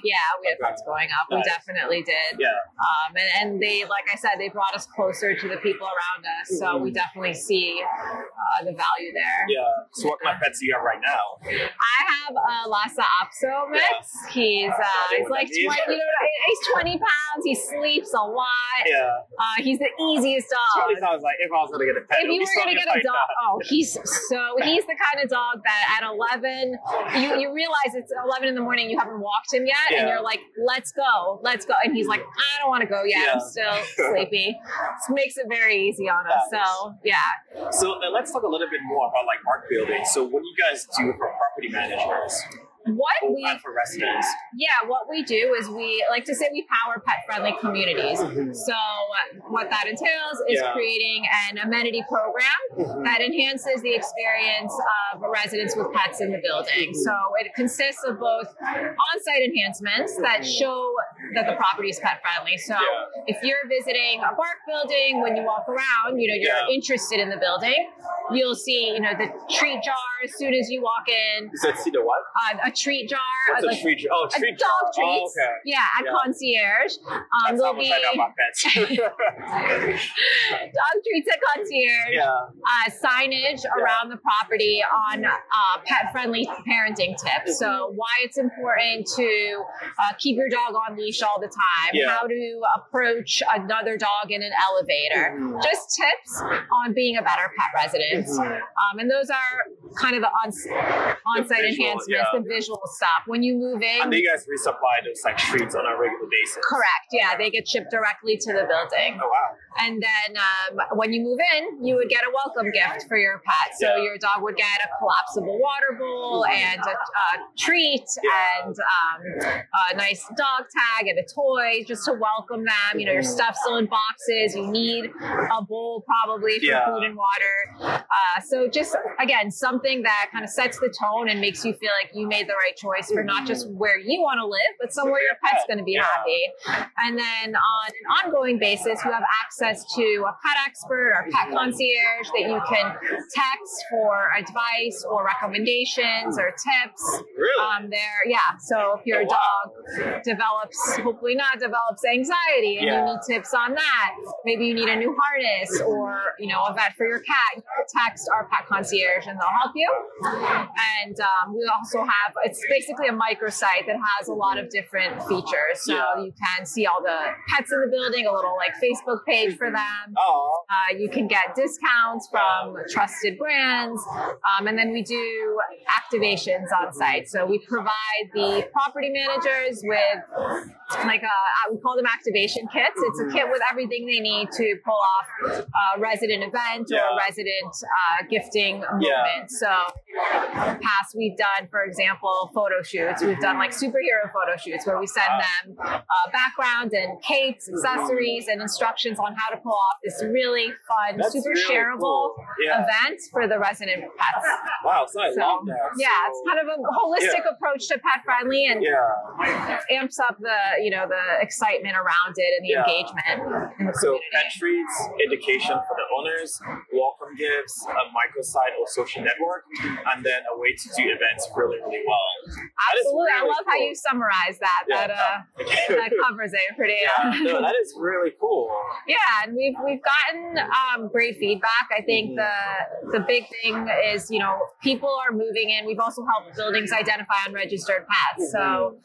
Yeah, 0.04 0.16
we 0.40 0.48
had 0.48 0.58
Okay. 0.60 0.70
pets 0.70 0.82
growing 0.86 1.08
up. 1.14 1.26
We 1.30 1.42
definitely 1.42 2.02
did. 2.02 2.38
Yeah. 2.38 2.48
Um, 2.78 3.16
and, 3.16 3.30
and 3.40 3.48
they, 3.62 3.84
like 3.84 4.06
I 4.12 4.16
said, 4.16 4.38
they 4.38 4.48
brought 4.48 4.74
us 4.74 4.86
closer 4.86 5.34
to 5.34 5.46
the 5.48 5.56
people 5.58 5.86
around 5.86 6.22
us. 6.26 6.58
So 6.58 6.76
we 6.78 6.90
Mhm. 6.90 6.94
definitely 6.94 7.34
see 7.34 7.80
uh, 7.82 8.64
the 8.64 8.72
value 8.72 9.12
there. 9.14 9.44
Yeah. 9.48 9.64
So 9.92 10.08
what 10.08 10.20
kind 10.20 10.36
of 10.36 10.42
pets 10.42 10.58
do 10.60 10.66
you 10.66 10.74
have 10.74 10.82
right 10.82 11.00
now? 11.00 11.38
I 11.44 11.98
have 12.14 12.34
a 12.34 12.68
Lhasa 12.68 13.02
Apso 13.22 13.70
mix. 13.70 14.10
He's 14.30 14.70
uh, 14.70 14.76
know 14.76 15.16
he's 15.18 15.28
like 15.30 15.48
20, 15.48 15.98
he's 16.46 16.58
20 16.72 16.98
pounds. 16.98 17.42
He 17.44 17.54
sleeps 17.54 18.12
a 18.14 18.22
lot. 18.22 18.82
Yeah. 18.86 19.10
Uh, 19.38 19.62
he's 19.62 19.78
the 19.78 19.90
easiest 20.12 20.48
dog. 20.50 20.82
Totally 20.82 21.00
sounds 21.00 21.22
like 21.22 21.36
if 21.40 21.50
I 21.50 21.56
was 21.64 21.70
gonna 21.72 21.88
get 21.88 21.96
a 21.96 22.04
pet, 22.04 22.20
if 22.20 22.28
you 22.28 22.40
were 22.40 22.62
gonna 22.62 22.76
get 22.76 22.86
a 22.86 23.00
like 23.00 23.02
dog, 23.02 23.28
oh, 23.48 23.60
he's 23.64 23.92
so 24.28 24.40
he's 24.62 24.84
the 24.84 24.96
kind 24.96 25.24
of 25.24 25.30
dog 25.30 25.64
that 25.64 25.84
at 25.96 26.02
eleven, 26.04 26.76
you 27.16 27.40
you 27.40 27.48
realize 27.52 27.96
it's 27.96 28.12
eleven 28.12 28.48
in 28.48 28.54
the 28.54 28.60
morning, 28.60 28.90
you 28.90 28.98
haven't 28.98 29.20
walked 29.20 29.52
him 29.52 29.66
yet, 29.66 29.88
and 29.96 30.08
you're 30.08 30.22
like, 30.22 30.40
let's 30.64 30.92
go, 30.92 31.40
let's 31.42 31.64
go, 31.64 31.74
and 31.82 31.96
he's 31.96 32.06
like, 32.06 32.20
I 32.20 32.60
don't 32.60 32.68
want 32.68 32.82
to 32.82 32.88
go 32.88 33.02
yet, 33.04 33.34
I'm 33.34 33.40
still 33.40 33.76
sleepy. 33.96 34.56
Makes 35.10 35.38
it 35.38 35.46
very 35.48 35.88
easy 35.88 36.08
on 36.08 36.26
us. 36.26 36.44
So 36.50 36.94
yeah, 37.04 37.70
So 37.72 37.98
then 38.00 38.12
let's 38.12 38.32
talk 38.32 38.42
a 38.42 38.48
little 38.48 38.68
bit 38.70 38.80
more 38.84 39.08
about 39.08 39.26
like 39.26 39.38
Bark 39.44 39.64
building. 39.68 40.04
So 40.04 40.24
what 40.24 40.42
do 40.42 40.46
you 40.46 40.56
guys 40.60 40.86
do 40.96 41.12
for 41.16 41.32
property 41.34 41.68
managers 41.68 42.42
what 42.86 43.16
we 43.28 43.44
for 43.62 43.74
residents? 43.74 44.26
yeah, 44.56 44.88
what 44.88 45.08
we 45.08 45.22
do 45.22 45.54
is 45.58 45.68
we 45.68 46.04
like 46.10 46.24
to 46.24 46.34
say 46.34 46.48
we 46.52 46.66
power 46.66 47.02
pet 47.06 47.24
friendly 47.26 47.54
communities. 47.60 48.18
Mm-hmm. 48.20 48.52
So 48.52 48.76
what 49.48 49.70
that 49.70 49.86
entails 49.86 50.40
is 50.48 50.60
Yeah. 50.60 50.72
creating 50.72 51.24
an 51.48 51.58
amenity 51.58 52.02
program 52.08 52.60
mm-hmm. 52.76 53.04
that 53.04 53.20
enhances 53.20 53.82
the 53.82 53.94
experience 53.94 54.72
of 55.12 55.20
residents 55.20 55.76
with 55.76 55.92
pets 55.92 56.20
in 56.20 56.32
the 56.32 56.40
building. 56.42 56.90
Mm-hmm. 56.90 57.04
So 57.04 57.14
it 57.40 57.52
consists 57.54 58.02
of 58.04 58.18
both 58.18 58.48
on-site 58.60 59.42
enhancements 59.44 60.16
that 60.22 60.44
show 60.44 60.92
that 61.34 61.46
the 61.46 61.56
property 61.56 61.90
is 61.90 62.00
pet 62.00 62.20
friendly. 62.22 62.56
So 62.58 62.74
Yeah. 62.74 63.34
if 63.36 63.42
you're 63.42 63.66
visiting 63.68 64.20
a 64.20 64.34
Bark 64.34 64.58
building, 64.66 65.20
when 65.20 65.36
you 65.36 65.44
walk 65.44 65.68
around, 65.68 66.18
you 66.18 66.28
know, 66.28 66.34
you're 66.34 66.56
Yeah. 66.56 66.74
interested 66.74 67.20
in 67.20 67.28
the 67.28 67.36
building, 67.36 67.90
you'll 68.34 68.54
see, 68.54 68.92
you 68.94 69.00
know, 69.00 69.12
the 69.16 69.26
treat 69.54 69.82
jar 69.82 69.96
as 70.24 70.36
soon 70.36 70.54
as 70.54 70.68
you 70.70 70.82
walk 70.82 71.08
in, 71.08 71.44
You 71.52 71.56
said 71.58 71.76
see 71.78 71.90
the 71.90 72.02
what? 72.02 72.22
uh, 72.54 72.68
a 72.68 72.70
treat 72.70 73.08
jar, 73.08 73.18
What's 73.52 73.64
a 73.64 73.66
like 73.68 73.80
treat? 73.82 73.98
Jar? 73.98 74.10
Oh, 74.14 74.26
a 74.26 74.38
treat. 74.38 74.58
dog 74.58 74.92
treats. 74.94 75.34
Oh, 75.38 75.42
okay. 75.42 75.52
Yeah, 75.64 75.78
at 75.98 76.04
Yeah. 76.04 76.12
concierge. 76.22 76.92
Um, 77.06 77.22
That's 77.48 77.60
there'll 77.60 77.66
how 77.66 77.72
much 77.72 77.86
be 77.86 77.92
I 77.92 77.98
know 78.00 78.12
about 78.14 78.32
pets. 78.36 78.64
dog 79.70 80.94
treats 81.06 81.28
at 81.32 81.38
concierge. 81.54 82.12
yeah. 82.12 82.30
Uh, 82.30 82.90
signage 82.90 83.62
around 83.78 84.10
the 84.10 84.18
property 84.18 84.82
on 85.10 85.24
uh, 85.24 85.30
pet-friendly 85.84 86.46
parenting 86.68 87.16
tips. 87.16 87.58
So 87.58 87.92
why 87.94 88.08
it's 88.22 88.38
important 88.38 89.06
to 89.16 89.62
uh, 89.82 90.14
keep 90.18 90.36
your 90.36 90.48
dog 90.48 90.74
on 90.74 90.96
leash 90.96 91.22
all 91.22 91.40
the 91.40 91.46
time. 91.48 91.90
Yeah. 91.92 92.08
How 92.10 92.26
to 92.26 92.60
approach 92.76 93.42
another 93.54 93.96
dog 93.96 94.30
in 94.30 94.42
an 94.42 94.52
elevator. 94.68 95.36
Mhm. 95.38 95.62
Just 95.62 95.96
tips 95.96 96.42
on 96.84 96.92
being 96.94 97.16
a 97.16 97.22
better 97.22 97.50
pet 97.58 97.70
resident. 97.74 98.19
Um, 98.28 98.98
and 98.98 99.10
those 99.10 99.30
are 99.30 99.96
kind 100.00 100.16
of 100.16 100.22
the 100.22 100.28
on- 100.28 100.52
on-site 101.36 101.62
visual, 101.62 101.86
enhancements, 101.86 102.06
yeah. 102.08 102.24
the 102.32 102.44
visual 102.46 102.80
stuff. 102.96 103.24
When 103.26 103.42
you 103.42 103.54
move 103.54 103.82
in, 103.82 104.02
And 104.02 104.12
you 104.12 104.26
guys 104.26 104.46
resupply 104.46 105.04
those 105.04 105.22
like 105.24 105.36
treats 105.38 105.74
on 105.74 105.86
a 105.86 105.96
regular 105.98 106.28
basis. 106.30 106.58
Correct. 106.68 107.08
Yeah, 107.12 107.36
they 107.36 107.50
get 107.50 107.68
shipped 107.68 107.90
directly 107.90 108.36
to 108.36 108.52
the 108.52 108.66
building. 108.68 109.20
Oh 109.22 109.28
wow. 109.28 109.56
And 109.78 110.02
then 110.02 110.36
um, 110.36 110.80
when 110.96 111.12
you 111.12 111.22
move 111.22 111.38
in, 111.56 111.84
you 111.84 111.94
would 111.96 112.08
get 112.08 112.24
a 112.24 112.30
welcome 112.44 112.70
gift 112.72 113.06
for 113.08 113.16
your 113.16 113.40
pet. 113.46 113.74
So 113.78 113.96
Yeah. 113.96 114.02
your 114.02 114.18
dog 114.18 114.42
would 114.42 114.56
get 114.56 114.80
a 114.84 114.88
collapsible 114.98 115.58
water 115.60 115.96
bowl 115.98 116.44
and 116.46 116.80
a, 116.80 116.90
a 116.90 117.28
treat 117.56 118.04
and 118.64 118.74
um, 118.76 119.60
a 119.92 119.96
nice 119.96 120.24
dog 120.36 120.64
tag 120.70 121.06
and 121.06 121.18
a 121.18 121.24
toy 121.32 121.84
just 121.86 122.04
to 122.06 122.12
welcome 122.14 122.64
them. 122.64 122.98
You 122.98 123.06
know, 123.06 123.12
your 123.12 123.22
stuff's 123.22 123.60
still 123.62 123.76
in 123.76 123.86
boxes. 123.86 124.54
You 124.56 124.66
need 124.70 125.06
a 125.06 125.62
bowl 125.62 126.04
probably 126.06 126.58
for 126.58 126.64
Yeah. 126.66 126.86
food 126.86 127.04
and 127.04 127.16
water. 127.16 128.00
Uh, 128.02 128.40
so 128.46 128.68
just 128.68 128.96
again, 129.20 129.50
something 129.50 130.02
that 130.02 130.30
kind 130.32 130.44
of 130.44 130.50
sets 130.50 130.78
the 130.80 130.92
tone 131.00 131.28
and 131.28 131.40
makes 131.40 131.64
you 131.64 131.72
feel 131.74 131.90
like 132.02 132.10
you 132.14 132.26
made 132.26 132.46
the 132.48 132.54
right 132.54 132.76
choice 132.76 133.10
for 133.12 133.22
not 133.22 133.46
just 133.46 133.70
where 133.70 133.98
you 133.98 134.20
want 134.20 134.38
to 134.40 134.46
live, 134.46 134.74
but 134.80 134.92
somewhere 134.92 135.20
your 135.22 135.36
pet's 135.44 135.64
going 135.66 135.78
to 135.78 135.84
be 135.84 135.92
Yeah. 135.92 136.02
happy. 136.04 136.86
And 137.04 137.18
then 137.18 137.54
on 137.54 137.88
an 137.88 138.26
ongoing 138.26 138.58
basis, 138.58 139.00
you 139.04 139.10
have 139.12 139.22
access 139.44 139.59
to 139.60 140.24
a 140.26 140.32
pet 140.42 140.56
expert 140.66 141.12
or 141.12 141.28
pet 141.30 141.52
concierge 141.52 142.26
that 142.32 142.48
you 142.48 142.60
can 142.68 142.96
text 143.32 143.84
for 143.90 144.30
advice 144.36 145.04
or 145.10 145.24
recommendations 145.24 146.38
or 146.38 146.50
tips. 146.50 147.22
Really? 147.36 147.64
Um, 147.66 147.90
there, 147.90 148.24
yeah. 148.26 148.56
So 148.58 148.96
if 148.98 149.06
your 149.06 149.20
Oh, 149.20 149.24
wow. 149.26 149.36
dog 150.08 150.22
develops, 150.24 150.96
hopefully 150.98 151.34
not 151.34 151.58
develops 151.58 152.04
anxiety, 152.04 152.78
and 152.78 152.86
Yeah. 152.86 152.98
you 153.00 153.04
need 153.12 153.18
tips 153.26 153.52
on 153.54 153.74
that, 153.74 154.14
maybe 154.44 154.64
you 154.66 154.74
need 154.74 154.88
a 154.88 154.96
new 154.96 155.14
harness 155.18 155.80
or 155.82 156.34
you 156.38 156.48
know 156.48 156.62
a 156.64 156.72
vet 156.72 156.94
for 156.96 157.06
your 157.06 157.20
cat. 157.20 157.56
You 157.56 157.62
can 157.62 157.84
text 158.06 158.28
our 158.32 158.46
pet 158.48 158.66
concierge, 158.66 159.26
and 159.26 159.38
they'll 159.38 159.56
help 159.60 159.72
you. 159.74 159.90
And 161.04 161.18
um, 161.20 161.54
we 161.54 161.68
also 161.72 161.98
have 162.00 162.32
it's 162.44 162.60
basically 162.68 163.08
a 163.08 163.12
microsite 163.12 163.86
that 163.86 163.96
has 164.18 164.28
a 164.28 164.32
lot 164.32 164.58
of 164.58 164.70
different 164.70 165.20
features. 165.24 165.84
So 165.84 165.94
Yeah. 165.94 166.22
you 166.24 166.32
can 166.32 166.64
see 166.66 166.86
all 166.86 167.02
the 167.02 167.18
pets 167.48 167.72
in 167.72 167.80
the 167.80 167.88
building, 167.90 168.26
a 168.26 168.32
little 168.32 168.56
like 168.56 168.72
Facebook 168.82 169.24
page 169.26 169.49
for 169.56 169.70
them. 169.70 170.14
Uh, 170.70 170.96
you 170.98 171.08
can 171.08 171.26
get 171.26 171.54
discounts 171.54 172.28
from 172.30 172.76
trusted 172.90 173.38
brands. 173.38 174.02
Um, 174.58 174.66
and 174.66 174.78
then 174.78 174.92
we 174.92 175.02
do 175.02 175.60
activations 175.88 176.66
on 176.78 176.92
site. 176.92 177.28
So 177.28 177.46
we 177.46 177.58
provide 177.68 178.26
the 178.34 178.68
property 178.72 179.10
managers 179.10 179.80
with 179.84 180.20
like 181.04 181.22
a, 181.22 181.72
we 181.72 181.78
call 181.78 181.96
them 181.96 182.06
activation 182.06 182.66
kits. 182.72 182.96
It's 182.96 183.20
a 183.20 183.32
kit 183.32 183.46
with 183.48 183.62
everything 183.70 184.06
they 184.06 184.20
need 184.20 184.50
to 184.52 184.76
pull 184.84 184.94
off 184.94 185.60
a 185.96 186.00
resident 186.00 186.42
event 186.42 186.88
or 186.92 186.96
a 187.12 187.16
resident 187.16 187.74
uh, 187.84 188.26
gifting 188.28 188.82
moment. 189.00 189.50
Yeah. 190.20 190.74
So 190.74 190.78
past 190.82 191.14
we've 191.16 191.36
done, 191.36 191.68
for 191.70 191.84
example, 191.84 192.50
photo 192.54 192.82
shoots. 192.82 193.22
We've 193.22 193.40
done 193.40 193.58
like 193.58 193.70
superhero 193.72 194.28
photo 194.32 194.56
shoots 194.56 194.86
where 194.86 194.98
we 194.98 195.06
send 195.06 195.26
them 195.40 195.76
uh, 195.80 196.00
background 196.32 196.92
and 196.92 197.20
capes, 197.22 197.68
accessories, 197.68 198.48
and 198.48 198.60
instructions 198.60 199.18
on 199.18 199.34
how 199.36 199.54
to 199.54 199.60
pull 199.62 199.72
off 199.72 199.96
this 200.04 200.22
really 200.30 200.68
fun, 200.86 201.16
That's 201.18 201.32
super 201.32 201.50
really 201.50 201.62
shareable 201.64 202.00
cool. 202.00 202.34
Yeah. 202.64 202.84
event 202.84 203.20
for 203.32 203.46
the 203.48 203.58
resident 203.58 204.02
pets. 204.18 204.46
wow. 204.84 205.06
So 205.10 205.20
I 205.22 205.32
So, 205.32 205.40
love 205.40 205.66
that. 205.66 205.90
yeah, 205.98 206.08
it's 206.28 206.40
kind 206.46 206.60
of 206.60 206.66
a 206.68 206.76
holistic 206.82 207.44
approach 207.50 207.88
to 207.88 207.98
pet 207.98 208.24
friendly 208.24 208.66
and 208.66 208.82
Yeah. 208.82 209.80
amps 209.90 210.18
up 210.18 210.36
the 210.40 210.82
you 210.82 210.90
know 210.90 211.06
the 211.08 211.40
excitement 211.40 211.94
around 211.96 212.34
it 212.36 212.52
and 212.58 212.64
the 212.64 212.70
Yeah. 212.70 212.84
engagement 212.84 213.70
in 213.80 213.86
the 213.86 213.94
So 213.94 214.18
pet 214.32 214.50
treats, 214.58 215.08
education 215.26 215.76
for 215.88 215.96
the 215.96 216.06
owners, 216.18 216.60
gifts, 217.36 217.86
a 217.86 218.04
microsite 218.14 218.74
or 218.78 218.86
social 218.86 219.22
network, 219.22 219.64
and 219.82 220.24
then 220.24 220.42
a 220.54 220.58
way 220.58 220.74
to 220.74 220.88
do 220.96 221.04
events 221.08 221.48
really, 221.56 221.78
really 221.78 222.02
well. 222.06 222.28
Absolutely, 222.46 223.30
I 223.30 223.40
really 223.40 223.48
love 223.48 223.66
how 223.66 223.76
you 223.76 223.94
summarize 223.94 224.58
that. 224.60 224.82
Yeah. 224.88 225.06
That 225.06 225.10
uh, 225.10 225.38
that 226.00 226.10
covers 226.28 226.52
it 226.52 226.76
pretty. 226.76 226.98
yeah, 227.02 227.38
no, 227.42 227.60
that 227.60 227.74
is 227.82 227.94
really 227.98 228.32
cool. 228.40 228.70
Yeah, 229.06 229.16
and 229.44 229.54
we've 229.54 229.74
we've 229.84 230.02
gotten 230.02 230.58
um, 230.58 231.08
great 231.08 231.38
feedback. 231.38 231.88
I 231.96 232.02
think 232.02 232.36
the 232.36 232.52
the 233.12 233.20
big 233.20 233.44
thing 233.62 233.88
is 234.12 234.30
you 234.30 234.38
know 234.38 234.58
people 234.82 235.10
are 235.26 235.32
moving 235.32 235.70
in. 235.70 235.86
We've 235.86 236.00
also 236.00 236.24
helped 236.24 236.56
buildings 236.56 236.92
identify 236.92 237.34
unregistered 237.46 238.06
pets. 238.06 238.52
So 238.52 238.98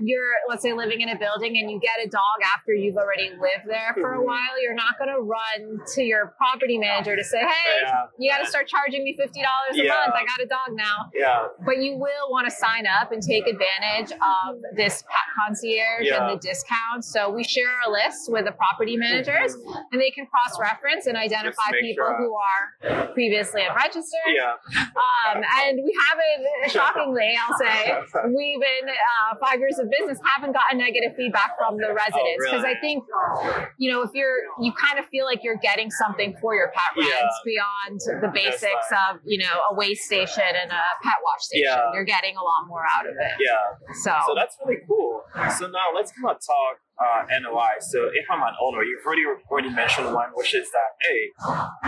you're 0.00 0.34
let's 0.48 0.62
say 0.62 0.72
living 0.72 1.00
in 1.00 1.08
a 1.08 1.18
building 1.18 1.56
and 1.58 1.70
you 1.70 1.78
get 1.80 2.04
a 2.04 2.08
dog 2.08 2.38
after 2.56 2.72
you've 2.72 2.96
already 2.96 3.30
lived 3.30 3.66
there 3.66 3.94
for 3.94 4.14
a 4.14 4.24
while. 4.24 4.60
You're 4.62 4.74
not 4.74 4.98
going 4.98 5.10
to 5.10 5.20
run 5.20 5.80
to 5.94 6.02
your 6.02 6.34
property 6.36 6.78
manager 6.78 7.16
to 7.20 7.24
say, 7.24 7.38
hey, 7.40 7.72
Yeah. 7.82 8.06
you 8.18 8.30
got 8.30 8.38
to 8.38 8.46
start 8.48 8.66
charging 8.66 9.04
me 9.04 9.14
fifty 9.16 9.40
dollars 9.42 9.76
a 9.78 9.84
Yeah. 9.84 9.94
month. 9.94 10.14
I 10.16 10.24
got 10.24 10.40
a 10.40 10.46
dog 10.46 10.70
now 10.72 11.10
Yeah, 11.14 11.46
but 11.64 11.78
you 11.78 11.96
will 11.96 12.30
want 12.30 12.46
to 12.48 12.50
sign 12.50 12.86
up 12.86 13.12
and 13.12 13.22
take 13.22 13.46
advantage 13.46 14.12
of 14.12 14.56
this 14.74 15.02
pet 15.02 15.26
concierge 15.38 16.06
Yeah. 16.08 16.28
and 16.28 16.36
the 16.36 16.40
discounts. 16.40 17.12
So 17.12 17.28
we 17.30 17.44
share 17.44 17.72
a 17.86 17.90
list 17.90 18.30
with 18.32 18.44
the 18.46 18.52
property 18.52 18.96
managers, 18.96 19.54
and 19.92 20.00
they 20.00 20.10
can 20.10 20.26
cross-reference 20.26 21.06
and 21.06 21.16
identify 21.16 21.70
people 21.80 22.06
sure. 22.06 22.16
who 22.16 22.34
are 22.36 23.06
previously 23.14 23.62
unregistered. 23.62 24.32
yeah, 24.34 24.54
Um, 24.74 25.42
and 25.62 25.80
we 25.84 25.92
haven't, 26.08 26.70
shockingly, 26.76 27.36
I'll 27.36 27.56
say, 27.58 27.92
we've 28.34 28.60
been 28.60 28.88
uh, 28.88 29.36
five 29.44 29.58
years 29.58 29.78
of 29.78 29.90
business 29.90 30.18
haven't 30.36 30.52
gotten 30.52 30.78
negative 30.78 31.14
feedback 31.16 31.56
from 31.58 31.76
the 31.76 31.92
residents 31.92 32.44
because 32.44 32.60
Oh, 32.60 32.66
really? 32.66 32.76
I 32.76 32.80
think, 32.80 33.04
you 33.78 33.90
know, 33.90 34.02
if 34.02 34.10
you're 34.14 34.38
you 34.60 34.72
kind 34.72 34.98
of 34.98 35.06
feel 35.06 35.24
like 35.24 35.42
you're 35.42 35.56
getting 35.62 35.90
something 35.90 36.36
for 36.40 36.54
your 36.54 36.68
pet 36.74 37.04
Yeah. 37.10 37.28
beyond 37.44 38.00
the 38.22 38.28
basics 38.32 38.88
like- 38.90 39.14
of 39.14 39.20
you 39.24 39.38
know 39.38 39.56
a 39.70 39.74
waste 39.74 40.04
station 40.06 40.44
and 40.62 40.70
a 40.70 40.84
pet 41.02 41.18
wash 41.24 41.42
station. 41.42 41.64
Yeah. 41.66 41.92
You're 41.94 42.04
getting 42.08 42.36
a 42.36 42.42
lot 42.42 42.66
more 42.66 42.84
out 42.86 43.06
of 43.06 43.14
it. 43.18 43.32
yeah. 43.40 43.94
So, 43.94 44.12
So 44.26 44.34
that's 44.34 44.56
really 44.64 44.80
cool. 44.86 45.22
So 45.58 45.66
now 45.66 45.90
let's 45.94 46.12
kind 46.12 46.30
of 46.30 46.38
talk 46.40 46.74
uh, 47.00 47.24
NOI. 47.40 47.80
So 47.80 48.10
if 48.12 48.26
I'm 48.30 48.42
an 48.42 48.54
owner, 48.60 48.82
you've 48.82 49.04
already 49.06 49.22
already 49.50 49.70
mentioned 49.70 50.12
one, 50.12 50.30
which 50.34 50.54
is 50.54 50.68
that 50.70 50.90
hey, 51.00 51.20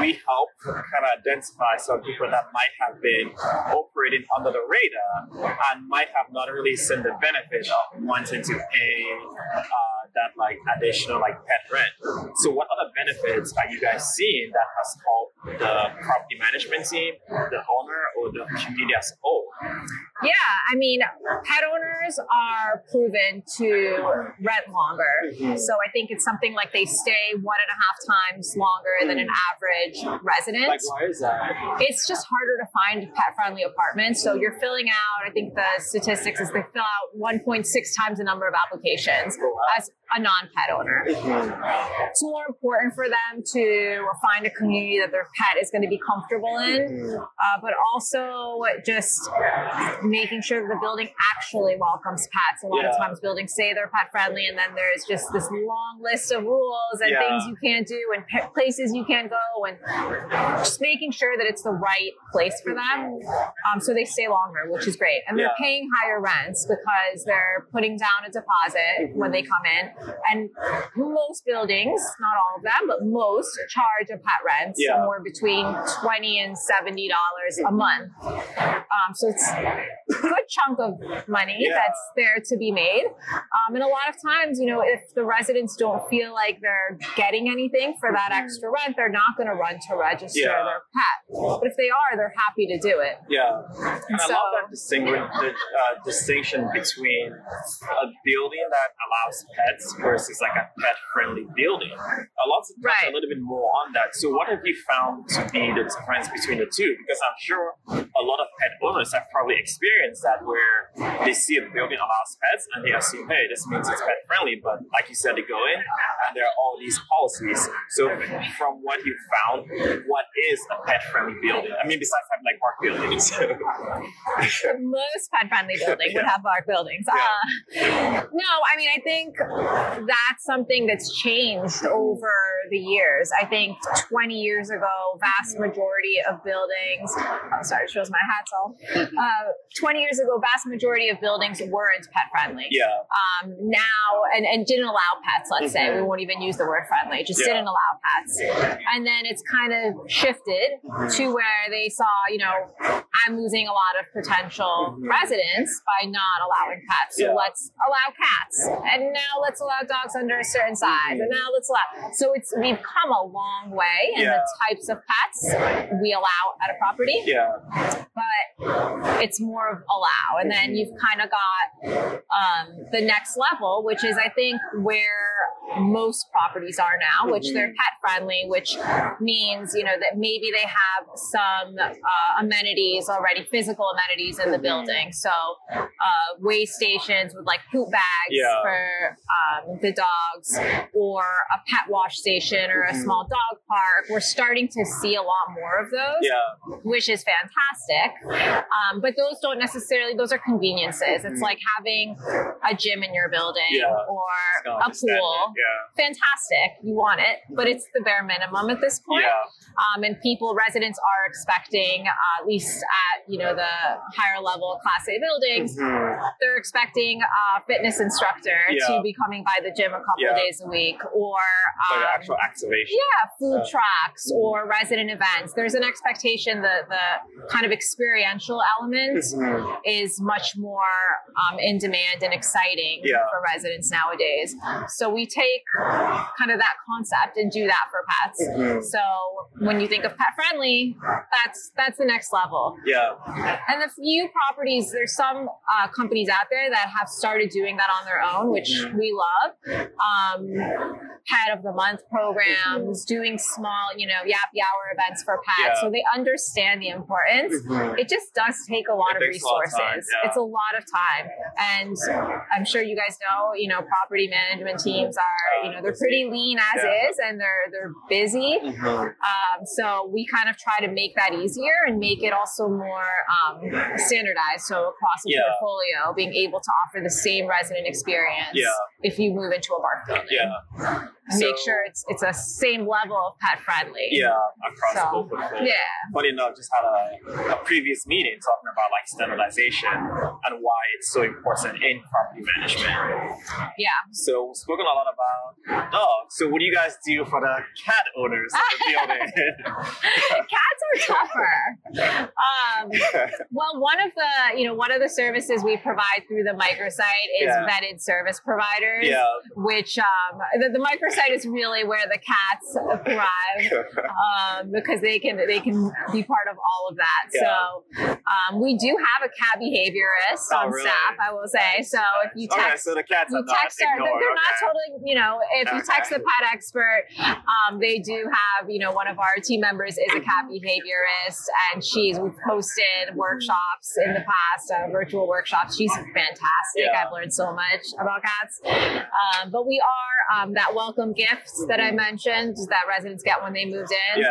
we 0.00 0.08
help 0.26 0.48
kind 0.64 1.04
of 1.04 1.10
identify 1.20 1.76
some 1.76 2.00
people 2.02 2.28
that 2.30 2.46
might 2.52 2.72
have 2.80 3.00
been 3.02 3.28
operating 3.76 4.24
under 4.36 4.50
the 4.52 4.62
radar 4.64 5.52
and 5.72 5.86
might 5.88 6.08
have 6.16 6.32
not 6.32 6.50
really 6.50 6.76
seen 6.76 7.02
the 7.02 7.12
benefit 7.20 7.68
of 7.68 8.02
wanting 8.02 8.42
to 8.42 8.54
pay 8.72 9.04
uh, 9.56 10.01
that 10.14 10.36
like 10.38 10.58
additional 10.76 11.20
like 11.20 11.36
pet 11.46 11.62
rent. 11.72 11.92
So 12.42 12.50
what 12.50 12.68
other 12.68 12.90
benefits 12.94 13.52
are 13.56 13.68
you 13.70 13.80
guys 13.80 14.04
seeing 14.14 14.50
that 14.52 14.68
has 14.76 14.88
helped 15.04 15.58
the 15.58 16.04
property 16.04 16.36
management 16.38 16.86
team, 16.88 17.14
the 17.28 17.60
owner, 17.60 18.02
or 18.18 18.32
the 18.32 18.44
community 18.60 18.94
as 18.96 19.10
a 19.12 19.16
whole? 19.20 19.46
yeah, 20.22 20.32
I 20.70 20.76
mean, 20.76 21.00
pet 21.44 21.64
owners 21.66 22.18
are 22.18 22.82
proven 22.90 23.42
to 23.58 24.32
rent 24.40 24.68
longer. 24.70 25.32
Mm-hmm. 25.32 25.56
So 25.56 25.74
I 25.86 25.90
think 25.92 26.10
it's 26.10 26.24
something 26.24 26.54
like 26.54 26.72
they 26.72 26.84
stay 26.84 27.34
one 27.40 27.58
and 27.60 27.70
a 27.70 27.78
half 27.78 27.96
times 28.06 28.54
longer 28.56 29.08
than 29.08 29.18
an 29.18 29.28
average 29.28 29.98
resident. 30.22 30.68
Like 30.68 30.80
why 30.84 31.06
is 31.08 31.20
that? 31.20 31.80
it's 31.80 32.06
just 32.06 32.26
harder 32.26 32.56
to 32.62 32.68
find 32.70 33.12
pet 33.14 33.34
friendly 33.34 33.62
apartments. 33.62 34.22
So 34.22 34.34
you're 34.34 34.58
filling 34.60 34.88
out, 34.88 35.26
I 35.26 35.30
think 35.30 35.54
the 35.54 35.66
statistics 35.78 36.40
is 36.40 36.50
they 36.50 36.64
fill 36.72 36.82
out 36.82 37.18
1.6 37.18 37.66
times 37.98 38.18
the 38.18 38.24
number 38.24 38.46
of 38.46 38.54
applications 38.54 39.36
Oh, 39.40 39.58
as 39.76 39.90
a 40.16 40.20
non 40.20 40.48
pet 40.54 40.74
owner. 40.74 41.04
It's 41.06 42.22
more 42.22 42.44
important 42.48 42.94
for 42.94 43.06
them 43.08 43.42
to 43.54 44.06
find 44.20 44.46
a 44.46 44.50
community 44.50 44.98
that 45.00 45.10
their 45.10 45.26
pet 45.38 45.62
is 45.62 45.70
going 45.70 45.82
to 45.82 45.88
be 45.88 45.98
comfortable 45.98 46.58
in, 46.58 47.16
uh, 47.18 47.60
but 47.62 47.72
also 47.92 48.60
just 48.84 49.28
making 50.02 50.42
sure 50.42 50.60
that 50.66 50.72
the 50.74 50.78
building 50.80 51.08
actually 51.36 51.76
welcomes 51.78 52.26
pets. 52.32 52.64
A 52.64 52.66
lot 52.66 52.84
of 52.84 52.96
times 52.96 53.20
buildings 53.20 53.52
say 53.54 53.72
they're 53.72 53.88
pet 53.94 54.10
friendly, 54.10 54.46
and 54.46 54.56
then 54.58 54.74
there's 54.74 55.04
just 55.08 55.26
this 55.32 55.48
long 55.50 56.00
list 56.02 56.32
of 56.32 56.44
rules 56.44 57.00
and 57.00 57.10
Yeah. 57.10 57.20
things 57.20 57.44
you 57.46 57.56
can't 57.62 57.86
do 57.86 58.00
and 58.14 58.24
pa- 58.28 58.48
places 58.54 58.92
you 58.94 59.04
can't 59.04 59.30
go, 59.30 59.64
and 59.66 59.78
just 60.64 60.80
making 60.80 61.12
sure 61.12 61.36
that 61.36 61.46
it's 61.46 61.62
the 61.62 61.70
right 61.70 62.12
place 62.32 62.60
for 62.62 62.74
them 62.74 63.20
um, 63.72 63.80
so 63.80 63.94
they 63.94 64.04
stay 64.04 64.28
longer, 64.28 64.70
which 64.70 64.86
is 64.86 64.96
great. 64.96 65.22
And 65.26 65.38
they're 65.38 65.46
Yeah. 65.46 65.52
paying 65.58 65.88
higher 66.02 66.20
rents 66.20 66.66
because 66.66 67.24
they're 67.24 67.66
putting 67.72 67.96
down 67.96 68.24
a 68.26 68.30
deposit 68.30 69.14
when 69.14 69.30
they 69.30 69.42
come 69.42 69.64
in. 69.64 69.90
And 70.32 70.50
most 70.96 71.44
buildings, 71.44 72.00
not 72.20 72.34
all 72.40 72.56
of 72.58 72.62
them, 72.62 72.88
but 72.88 72.98
most 73.02 73.48
charge 73.70 74.08
a 74.10 74.16
pet 74.18 74.40
rent 74.46 74.74
Yeah. 74.78 74.96
somewhere 74.96 75.20
between 75.22 75.64
20 76.02 76.40
and 76.40 76.56
$70 76.56 77.58
a 77.66 77.72
month. 77.72 78.10
Um, 78.24 79.14
so 79.14 79.28
it's 79.28 79.48
a 79.50 79.84
good 80.22 80.46
chunk 80.48 80.78
of 80.78 81.28
money 81.28 81.56
Yeah. 81.60 81.74
that's 81.74 82.00
there 82.16 82.38
to 82.48 82.56
be 82.56 82.70
made. 82.70 83.06
Um, 83.06 83.74
and 83.74 83.82
a 83.82 83.86
lot 83.86 84.08
of 84.08 84.16
times, 84.20 84.58
you 84.60 84.66
know, 84.66 84.80
if 84.84 85.00
the 85.14 85.24
residents 85.24 85.76
don't 85.76 86.06
feel 86.08 86.32
like 86.32 86.58
they're 86.60 86.98
getting 87.16 87.48
anything 87.50 87.94
for 88.00 88.10
that 88.12 88.30
extra 88.32 88.70
rent, 88.70 88.96
they're 88.96 89.08
not 89.08 89.36
going 89.36 89.48
to 89.48 89.54
run 89.54 89.78
to 89.88 89.96
register 89.96 90.40
Yeah. 90.40 90.62
their 90.64 90.82
pet. 90.94 91.16
But 91.60 91.66
if 91.66 91.76
they 91.76 91.90
are, 91.90 92.16
they're 92.16 92.34
happy 92.36 92.66
to 92.66 92.78
do 92.78 93.00
it. 93.00 93.18
Yeah, 93.28 93.62
and 94.08 94.16
I 94.20 94.26
So- 94.26 94.32
love 94.34 94.50
that 94.60 94.70
distinguish 94.70 95.20
the 95.40 95.48
uh, 95.50 96.04
distinction 96.04 96.68
between 96.72 97.32
a 97.32 98.06
building 98.24 98.66
that 98.70 98.90
allows 99.04 99.46
pets 99.56 99.81
versus 100.00 100.38
like 100.40 100.54
a 100.56 100.66
pet-friendly 100.80 101.46
building. 101.56 101.92
A 101.92 102.46
lot 102.48 102.60
of 102.62 102.66
touch 102.68 102.82
Right. 102.82 103.10
a 103.10 103.14
little 103.14 103.28
bit 103.28 103.40
more 103.40 103.70
on 103.84 103.92
that. 103.92 104.14
So, 104.14 104.30
what 104.30 104.48
have 104.48 104.60
you 104.64 104.76
found 104.88 105.28
to 105.36 105.40
be 105.52 105.70
the 105.72 105.84
difference 105.84 106.28
between 106.28 106.58
the 106.58 106.66
two? 106.70 106.94
Because 106.98 107.20
I'm 107.22 107.38
sure 107.40 107.74
a 107.88 108.22
lot 108.22 108.38
of 108.40 108.48
pet 108.60 108.72
owners 108.82 109.12
have 109.12 109.24
probably 109.32 109.56
experienced 109.58 110.22
that 110.22 110.44
where 110.44 110.92
they 111.24 111.32
see 111.32 111.56
a 111.58 111.62
building 111.72 111.98
allows 111.98 112.30
pets 112.42 112.66
and 112.74 112.84
they 112.84 112.92
assume, 112.92 113.28
hey, 113.28 113.46
this 113.48 113.66
means 113.68 113.88
it's 113.88 114.00
pet-friendly. 114.00 114.60
But 114.62 114.82
like 114.92 115.08
you 115.08 115.14
said, 115.14 115.36
they 115.36 115.42
go 115.46 115.58
in 115.72 115.78
and 115.80 116.30
there 116.34 116.44
are 116.44 116.56
all 116.58 116.76
these 116.78 116.98
policies. 117.08 117.68
So 117.90 118.08
from 118.58 118.82
what 118.82 119.04
you 119.04 119.14
found, 119.34 119.66
what 120.06 120.26
is 120.52 120.58
a 120.70 120.82
pet 120.86 121.02
friendly 121.10 121.34
building? 121.42 121.72
I 121.72 121.86
mean, 121.86 121.98
besides 121.98 122.26
having 122.30 122.46
like 122.46 122.58
Bark 122.60 122.76
Buildings. 122.82 123.32
Most 124.80 125.30
pet 125.32 125.48
friendly 125.48 125.76
building 125.78 126.10
would 126.14 126.24
have 126.24 126.42
Bark 126.42 126.66
Buildings. 126.66 127.06
Uh, 127.08 127.16
no, 128.32 128.50
I 128.70 128.76
mean, 128.76 128.88
I 128.94 129.00
think 129.00 129.36
that's 130.06 130.44
something 130.44 130.86
that's 130.86 131.12
changed 131.20 131.84
over 131.84 132.30
the 132.70 132.78
years. 132.78 133.30
I 133.40 133.46
think 133.46 133.76
20 134.08 134.34
years 134.34 134.70
ago, 134.70 134.86
vast 135.20 135.58
majority 135.58 136.16
of 136.28 136.42
buildings, 136.44 137.12
oh, 137.16 137.62
sorry, 137.62 137.84
it 137.84 137.90
shows 137.90 138.10
my 138.10 138.18
hats 138.30 138.50
all. 138.56 138.76
Uh, 138.96 139.52
20 139.78 140.00
years 140.00 140.18
ago, 140.18 140.38
vast 140.40 140.66
majority 140.66 141.08
of 141.08 141.20
buildings 141.20 141.60
weren't 141.68 142.06
pet 142.12 142.30
friendly. 142.30 142.66
yeah. 142.70 142.84
Um, 143.42 143.54
now, 143.60 143.80
and, 144.36 144.44
and 144.46 144.66
didn't 144.66 144.84
allow 144.86 145.12
pets, 145.24 145.50
let's 145.50 145.72
say. 145.72 145.80
Mhm. 145.88 145.96
We 145.96 146.02
won't 146.02 146.20
even 146.20 146.40
use 146.42 146.56
the 146.56 146.64
word 146.64 146.84
friendly, 146.88 147.24
just 147.24 147.40
Yeah. 147.40 147.54
didn't 147.54 147.66
allow 147.68 147.92
pets. 148.04 148.40
And 148.94 149.06
then 149.06 149.24
it's 149.24 149.42
kind 149.42 149.72
of 149.72 150.10
shifted 150.10 150.78
to 151.16 151.34
where 151.34 151.64
they 151.70 151.88
saw, 151.88 152.04
you 152.28 152.38
know, 152.38 153.02
I'm 153.26 153.36
losing 153.38 153.66
a 153.68 153.72
lot 153.72 153.94
of 154.00 154.06
potential 154.12 154.96
Mhm. 154.98 155.08
residents 155.08 155.80
by 155.86 156.06
not 156.08 156.38
allowing 156.44 156.82
pets. 156.88 157.16
So 157.18 157.26
Yeah. 157.26 157.32
let's 157.34 157.70
allow 157.86 158.08
cats. 158.16 158.68
And 158.92 159.12
now 159.12 159.32
let's 159.42 159.60
allow 159.62 159.80
dogs 159.86 160.14
under 160.16 160.38
a 160.38 160.44
certain 160.44 160.76
size. 160.76 161.18
And 161.22 161.30
now 161.30 161.46
let's 161.54 161.68
allow. 161.70 162.10
So 162.12 162.32
it's 162.34 162.52
we've 162.60 162.78
come 162.82 163.10
a 163.12 163.24
long 163.24 163.70
way 163.70 164.12
in 164.16 164.22
Yeah. 164.22 164.38
the 164.38 164.42
types 164.68 164.88
of 164.88 164.98
pets 165.06 165.54
we 166.02 166.12
allow 166.12 166.42
at 166.62 166.74
a 166.74 166.78
property 166.78 167.22
Yeah. 167.24 167.48
but 168.14 169.22
it's 169.22 169.40
more 169.40 169.68
of 169.70 169.78
allow. 169.90 170.40
And 170.40 170.50
then 170.50 170.74
you've 170.74 170.94
kind 171.00 171.20
of 171.22 171.30
got 171.30 172.18
um, 172.32 172.66
the 172.92 173.00
next 173.00 173.36
level, 173.36 173.82
which 173.84 174.04
is 174.04 174.16
I 174.18 174.28
think 174.30 174.60
where 174.82 175.32
most 175.78 176.30
properties 176.32 176.78
are 176.78 176.98
now, 177.00 177.32
which 177.32 177.50
they're 177.52 177.68
pet 177.68 177.94
friendly, 178.00 178.42
which 178.46 178.76
means 179.20 179.72
you 179.74 179.84
know 179.84 179.96
that 179.98 180.18
maybe 180.18 180.50
they 180.52 180.66
have 180.66 181.06
some 181.14 181.76
uh, 181.78 182.40
amenities 182.40 183.08
already, 183.08 183.46
physical 183.50 183.86
amenities 183.94 184.38
in 184.38 184.50
the 184.52 184.58
building. 184.58 185.12
So 185.12 185.30
uh, 185.70 185.80
waste 186.40 186.74
stations 186.74 187.34
with 187.34 187.46
like 187.46 187.60
poop 187.72 187.90
bags 187.90 188.30
Yeah. 188.30 188.62
for 188.62 189.16
um, 189.68 189.78
the 189.80 189.92
dogs, 189.92 190.58
or 190.94 191.22
a 191.22 191.58
pet 191.68 191.88
wash 191.88 192.16
station 192.18 192.70
or 192.70 192.82
a 192.82 192.92
Mhm. 192.92 193.02
small 193.02 193.24
dog 193.28 193.60
park. 193.68 194.06
We're 194.10 194.20
starting 194.20 194.68
to 194.68 194.84
see 194.84 195.14
a 195.14 195.22
lot 195.22 195.50
more 195.54 195.78
of 195.78 195.90
those 195.90 196.20
Yeah. 196.22 196.76
which 196.84 197.08
is 197.08 197.24
fantastic. 197.24 198.10
Um, 198.90 199.00
but 199.00 199.14
those 199.16 199.38
don't 199.40 199.58
necessarily; 199.58 200.14
those 200.14 200.32
are 200.32 200.38
conveniences. 200.38 201.24
It's 201.24 201.40
Mhm. 201.40 201.42
like 201.42 201.58
having 201.76 202.16
a 202.64 202.74
gym 202.74 203.02
in 203.02 203.14
your 203.14 203.28
building 203.28 203.62
Yeah. 203.70 203.86
or 204.08 204.28
a 204.66 204.90
pool. 204.90 205.52
Yeah. 205.56 206.04
Fantastic. 206.04 206.78
you 206.82 206.94
want 206.94 207.20
it, 207.20 207.40
but 207.50 207.66
it's 207.68 207.86
the 207.94 208.00
bare 208.00 208.22
minimum 208.22 208.68
at 208.70 208.80
this 208.80 208.98
point. 209.00 209.24
Um, 209.96 210.02
and 210.04 210.20
people, 210.20 210.54
residents 210.54 210.98
are 210.98 211.26
expecting, 211.26 212.06
uh, 212.06 212.40
at 212.40 212.46
least 212.46 212.82
at 212.82 213.22
you 213.28 213.38
know 213.38 213.54
the 213.54 213.72
higher 214.16 214.40
level 214.40 214.78
Class 214.82 215.08
A 215.08 215.18
buildings, 215.18 215.76
Mhm. 215.78 216.30
they're 216.40 216.56
expecting 216.56 217.22
a 217.22 217.60
fitness 217.66 218.00
instructor 218.00 218.58
to 218.86 219.00
be 219.02 219.14
coming 219.14 219.41
by 219.42 219.58
the 219.62 219.70
gym 219.76 219.92
a 219.92 219.98
couple 219.98 220.18
Yeah. 220.24 220.34
days 220.36 220.60
a 220.64 220.68
week, 220.68 220.98
or 221.12 221.38
Like 221.90 222.00
um, 222.00 222.06
actual 222.14 222.36
activation. 222.44 222.96
yeah, 222.96 223.30
food 223.38 223.62
trucks 223.70 224.30
or 224.34 224.66
resident 224.68 225.10
events. 225.10 225.52
There's 225.54 225.74
an 225.74 225.84
expectation 225.84 226.62
that 226.62 226.88
the 226.88 227.46
kind 227.48 227.64
of 227.66 227.72
experiential 227.72 228.60
element 228.78 229.18
Mhm. 229.18 229.80
is 229.84 230.20
much 230.20 230.56
more 230.56 230.92
um, 231.50 231.58
in 231.58 231.78
demand 231.78 232.22
and 232.22 232.32
exciting 232.32 233.00
Yeah. 233.04 233.16
for 233.30 233.40
residents 233.52 233.90
nowadays. 233.90 234.54
So 234.88 235.08
we 235.08 235.26
take 235.26 235.62
kind 236.38 236.50
of 236.50 236.58
that 236.58 236.74
concept 236.88 237.36
and 237.36 237.50
do 237.50 237.66
that 237.66 237.84
for 237.90 238.04
pets. 238.08 238.48
Mhm. 238.48 238.82
So 238.84 239.00
when 239.66 239.80
you 239.80 239.88
think 239.88 240.04
of 240.04 240.16
pet 240.16 240.28
friendly, 240.36 240.96
that's 241.32 241.70
that's 241.76 241.98
the 241.98 242.04
next 242.04 242.32
level. 242.32 242.76
Yeah. 242.84 243.14
And 243.68 243.80
the 243.82 243.88
few 243.88 244.28
properties, 244.28 244.92
there's 244.92 245.14
some 245.14 245.48
uh, 245.48 245.88
companies 245.88 246.28
out 246.28 246.46
there 246.50 246.68
that 246.70 246.88
have 246.98 247.08
started 247.08 247.50
doing 247.50 247.76
that 247.76 247.88
on 247.98 248.04
their 248.04 248.20
own, 248.22 248.50
which 248.50 248.70
Mhm. 248.70 248.98
we 248.98 249.12
love. 249.12 249.31
Um, 249.66 250.54
pet 251.24 251.56
of 251.56 251.62
the 251.62 251.72
month 251.72 252.00
programs, 252.10 253.04
doing 253.04 253.38
small, 253.38 253.94
you 253.96 254.06
know, 254.08 254.20
yappy 254.26 254.58
hour 254.58 254.90
events 254.92 255.22
for 255.22 255.38
pets. 255.46 255.78
Yeah. 255.78 255.80
So 255.80 255.90
they 255.90 256.02
understand 256.14 256.82
the 256.82 256.88
importance. 256.88 257.54
Mhm. 257.64 257.96
It 257.98 258.08
just 258.08 258.34
does 258.34 258.56
take 258.68 258.88
a 258.88 258.94
lot 258.94 259.14
It 259.14 259.16
of 259.22 259.22
takes 259.32 259.44
a 259.44 259.46
lot 259.46 259.56
of 259.58 259.62
resources. 259.72 260.10
yeah. 260.12 260.26
It's 260.28 260.36
a 260.36 260.40
lot 260.42 260.74
of 260.76 260.84
time. 260.90 261.30
And 261.56 261.96
I'm 262.52 262.64
sure 262.64 262.82
you 262.82 262.96
guys 262.96 263.18
know, 263.22 263.52
you 263.54 263.68
know, 263.68 263.82
property 263.82 264.28
management 264.28 264.80
teams 264.80 265.16
are, 265.16 265.64
you 265.64 265.70
know, 265.72 265.80
they're 265.80 265.94
pretty 265.96 266.26
lean 266.28 266.58
as 266.58 266.82
Yeah. 266.82 267.08
is 267.10 267.18
and 267.20 267.40
they're 267.40 267.66
they're 267.70 267.92
busy. 268.08 268.58
Mhm. 268.60 269.14
Um, 269.14 269.58
so 269.76 270.10
we 270.12 270.26
kind 270.26 270.50
of 270.50 270.58
try 270.58 270.84
to 270.84 270.90
make 270.92 271.14
that 271.14 271.32
easier 271.34 271.72
and 271.86 271.98
make 271.98 272.22
it 272.24 272.32
also 272.32 272.68
more 272.68 273.10
um, 273.46 273.62
standardized. 273.96 274.64
So 274.66 274.88
across 274.88 275.22
the 275.24 275.30
Yeah. 275.34 275.42
portfolio, 275.50 276.12
being 276.14 276.34
able 276.34 276.60
to 276.60 276.70
offer 276.84 277.00
the 277.00 277.10
same 277.10 277.46
resident 277.46 277.86
experience 277.86 278.50
Yeah. 278.54 278.66
if 279.02 279.18
you 279.22 279.32
move 279.32 279.52
into 279.52 279.72
a 279.74 279.80
bark 279.80 280.06
building. 280.06 280.26
Yeah. 280.30 280.52
And 281.30 281.38
make 281.38 281.56
So- 281.56 281.62
sure 281.64 281.80
it's 281.86 282.04
it's 282.08 282.22
a 282.22 282.32
same 282.34 282.86
level 282.86 283.16
of 283.16 283.38
pet 283.38 283.60
friendly. 283.62 284.08
Yeah. 284.10 284.34
Across 284.66 284.94
the 284.94 285.00
So, 285.00 285.06
whole 285.06 285.24
portfolio. 285.28 285.64
yeah. 285.64 286.12
Funny 286.12 286.30
enough, 286.30 286.56
just 286.56 286.70
had 286.74 286.84
a, 286.84 287.52
a 287.54 287.56
previous 287.64 288.06
meeting 288.06 288.36
talking 288.42 288.68
about 288.72 288.90
like 288.90 289.06
standardization 289.06 289.88
and 289.94 290.54
why 290.60 290.80
it's 290.98 291.12
so 291.12 291.22
important 291.22 291.78
in 291.82 292.02
property 292.02 292.42
management. 292.42 293.38
Yeah. 293.78 293.88
So 294.10 294.46
we've 294.46 294.56
spoken 294.56 294.84
a 294.84 294.94
lot 294.94 295.06
about 295.14 295.92
dogs. 295.92 296.34
So 296.36 296.48
what 296.48 296.58
do 296.58 296.64
you 296.64 296.74
guys 296.74 296.96
do 297.06 297.24
for 297.24 297.40
the 297.40 297.54
cat 297.84 298.04
owners 298.18 298.52
of 298.52 298.60
the 298.78 298.92
building? 298.92 299.32
Cats 300.52 300.80
are 300.88 300.98
tougher. 301.14 302.31
Well, 303.50 303.80
one 303.80 304.00
of 304.00 304.12
the 304.14 304.58
you 304.58 304.66
know 304.66 304.74
one 304.74 304.90
of 304.92 305.00
the 305.00 305.08
services 305.08 305.62
we 305.64 305.76
provide 305.76 306.22
through 306.28 306.44
the 306.44 306.52
microsite 306.56 307.28
is 307.40 307.46
Yeah. 307.48 307.66
vetted 307.68 308.00
service 308.00 308.40
providers. 308.40 309.06
yeah. 309.08 309.24
Which 309.56 309.98
um, 309.98 310.38
the, 310.58 310.68
the 310.70 310.78
microsite 310.78 311.32
is 311.34 311.46
really 311.46 311.84
where 311.84 312.06
the 312.06 312.18
cats 312.18 312.76
thrive 313.04 313.84
um, 314.60 314.70
because 314.72 315.00
they 315.00 315.18
can 315.18 315.36
they 315.36 315.60
can 315.60 315.90
be 316.12 316.22
part 316.22 316.46
of 316.50 316.56
all 316.58 316.88
of 316.90 316.96
that. 316.96 317.24
Yeah. 317.34 317.40
So 317.42 318.14
um, 318.52 318.60
we 318.62 318.76
do 318.76 318.88
have 318.96 319.28
a 319.28 319.32
cat 319.32 319.60
behaviorist 319.60 320.48
Oh, 320.52 320.56
on 320.66 320.70
really? 320.70 320.82
staff. 320.82 321.16
I 321.20 321.32
will 321.32 321.46
say. 321.48 321.82
So 321.82 322.00
if 322.24 322.32
you 322.36 322.48
text, 322.48 322.58
okay, 322.58 322.68
text 322.72 322.84
so 322.84 322.94
the 322.94 323.02
cats 323.02 323.30
you 323.30 323.38
are 323.38 323.42
not 323.42 323.56
text 323.62 323.82
our, 323.82 323.98
they're, 323.98 324.18
they're 324.20 324.34
not 324.34 324.54
totally, 324.60 325.08
you 325.10 325.14
know, 325.14 325.38
if 325.54 325.72
you 325.72 325.82
text 325.82 326.10
the 326.10 326.18
pet 326.40 326.50
expert, 326.52 327.04
um, 327.20 327.78
they 327.80 327.98
do 327.98 328.28
have, 328.30 328.68
you 328.70 328.78
know, 328.78 328.92
one 328.92 329.08
of 329.08 329.18
our 329.18 329.36
team 329.42 329.60
members 329.60 329.96
is 329.98 330.12
a 330.14 330.20
cat 330.20 330.46
behaviorist 330.50 331.42
and 331.72 331.84
she's, 331.84 332.18
we've 332.18 332.34
hosted 332.82 333.14
workshops 333.14 333.96
in 334.04 334.14
the 334.14 334.20
past, 334.20 334.70
uh, 334.70 334.90
virtual 334.90 335.28
workshops. 335.28 335.76
She's 335.76 335.92
fantastic. 335.94 336.42
Yeah. 336.76 337.04
I've 337.06 337.12
learned 337.12 337.32
so 337.32 337.52
much 337.52 337.86
about 337.98 338.22
cats. 338.22 338.60
Um, 338.64 339.50
but 339.50 339.66
we 339.66 339.80
are 339.80 340.42
um, 340.42 340.54
that 340.54 340.74
welcome 340.74 341.12
gifts 341.12 341.64
that 341.68 341.80
I 341.80 341.90
mentioned 341.90 342.56
that 342.68 342.82
residents 342.88 343.22
get 343.22 343.42
when 343.42 343.52
they 343.52 343.64
moved 343.64 343.92
in. 344.14 344.22
Yeah. 344.22 344.28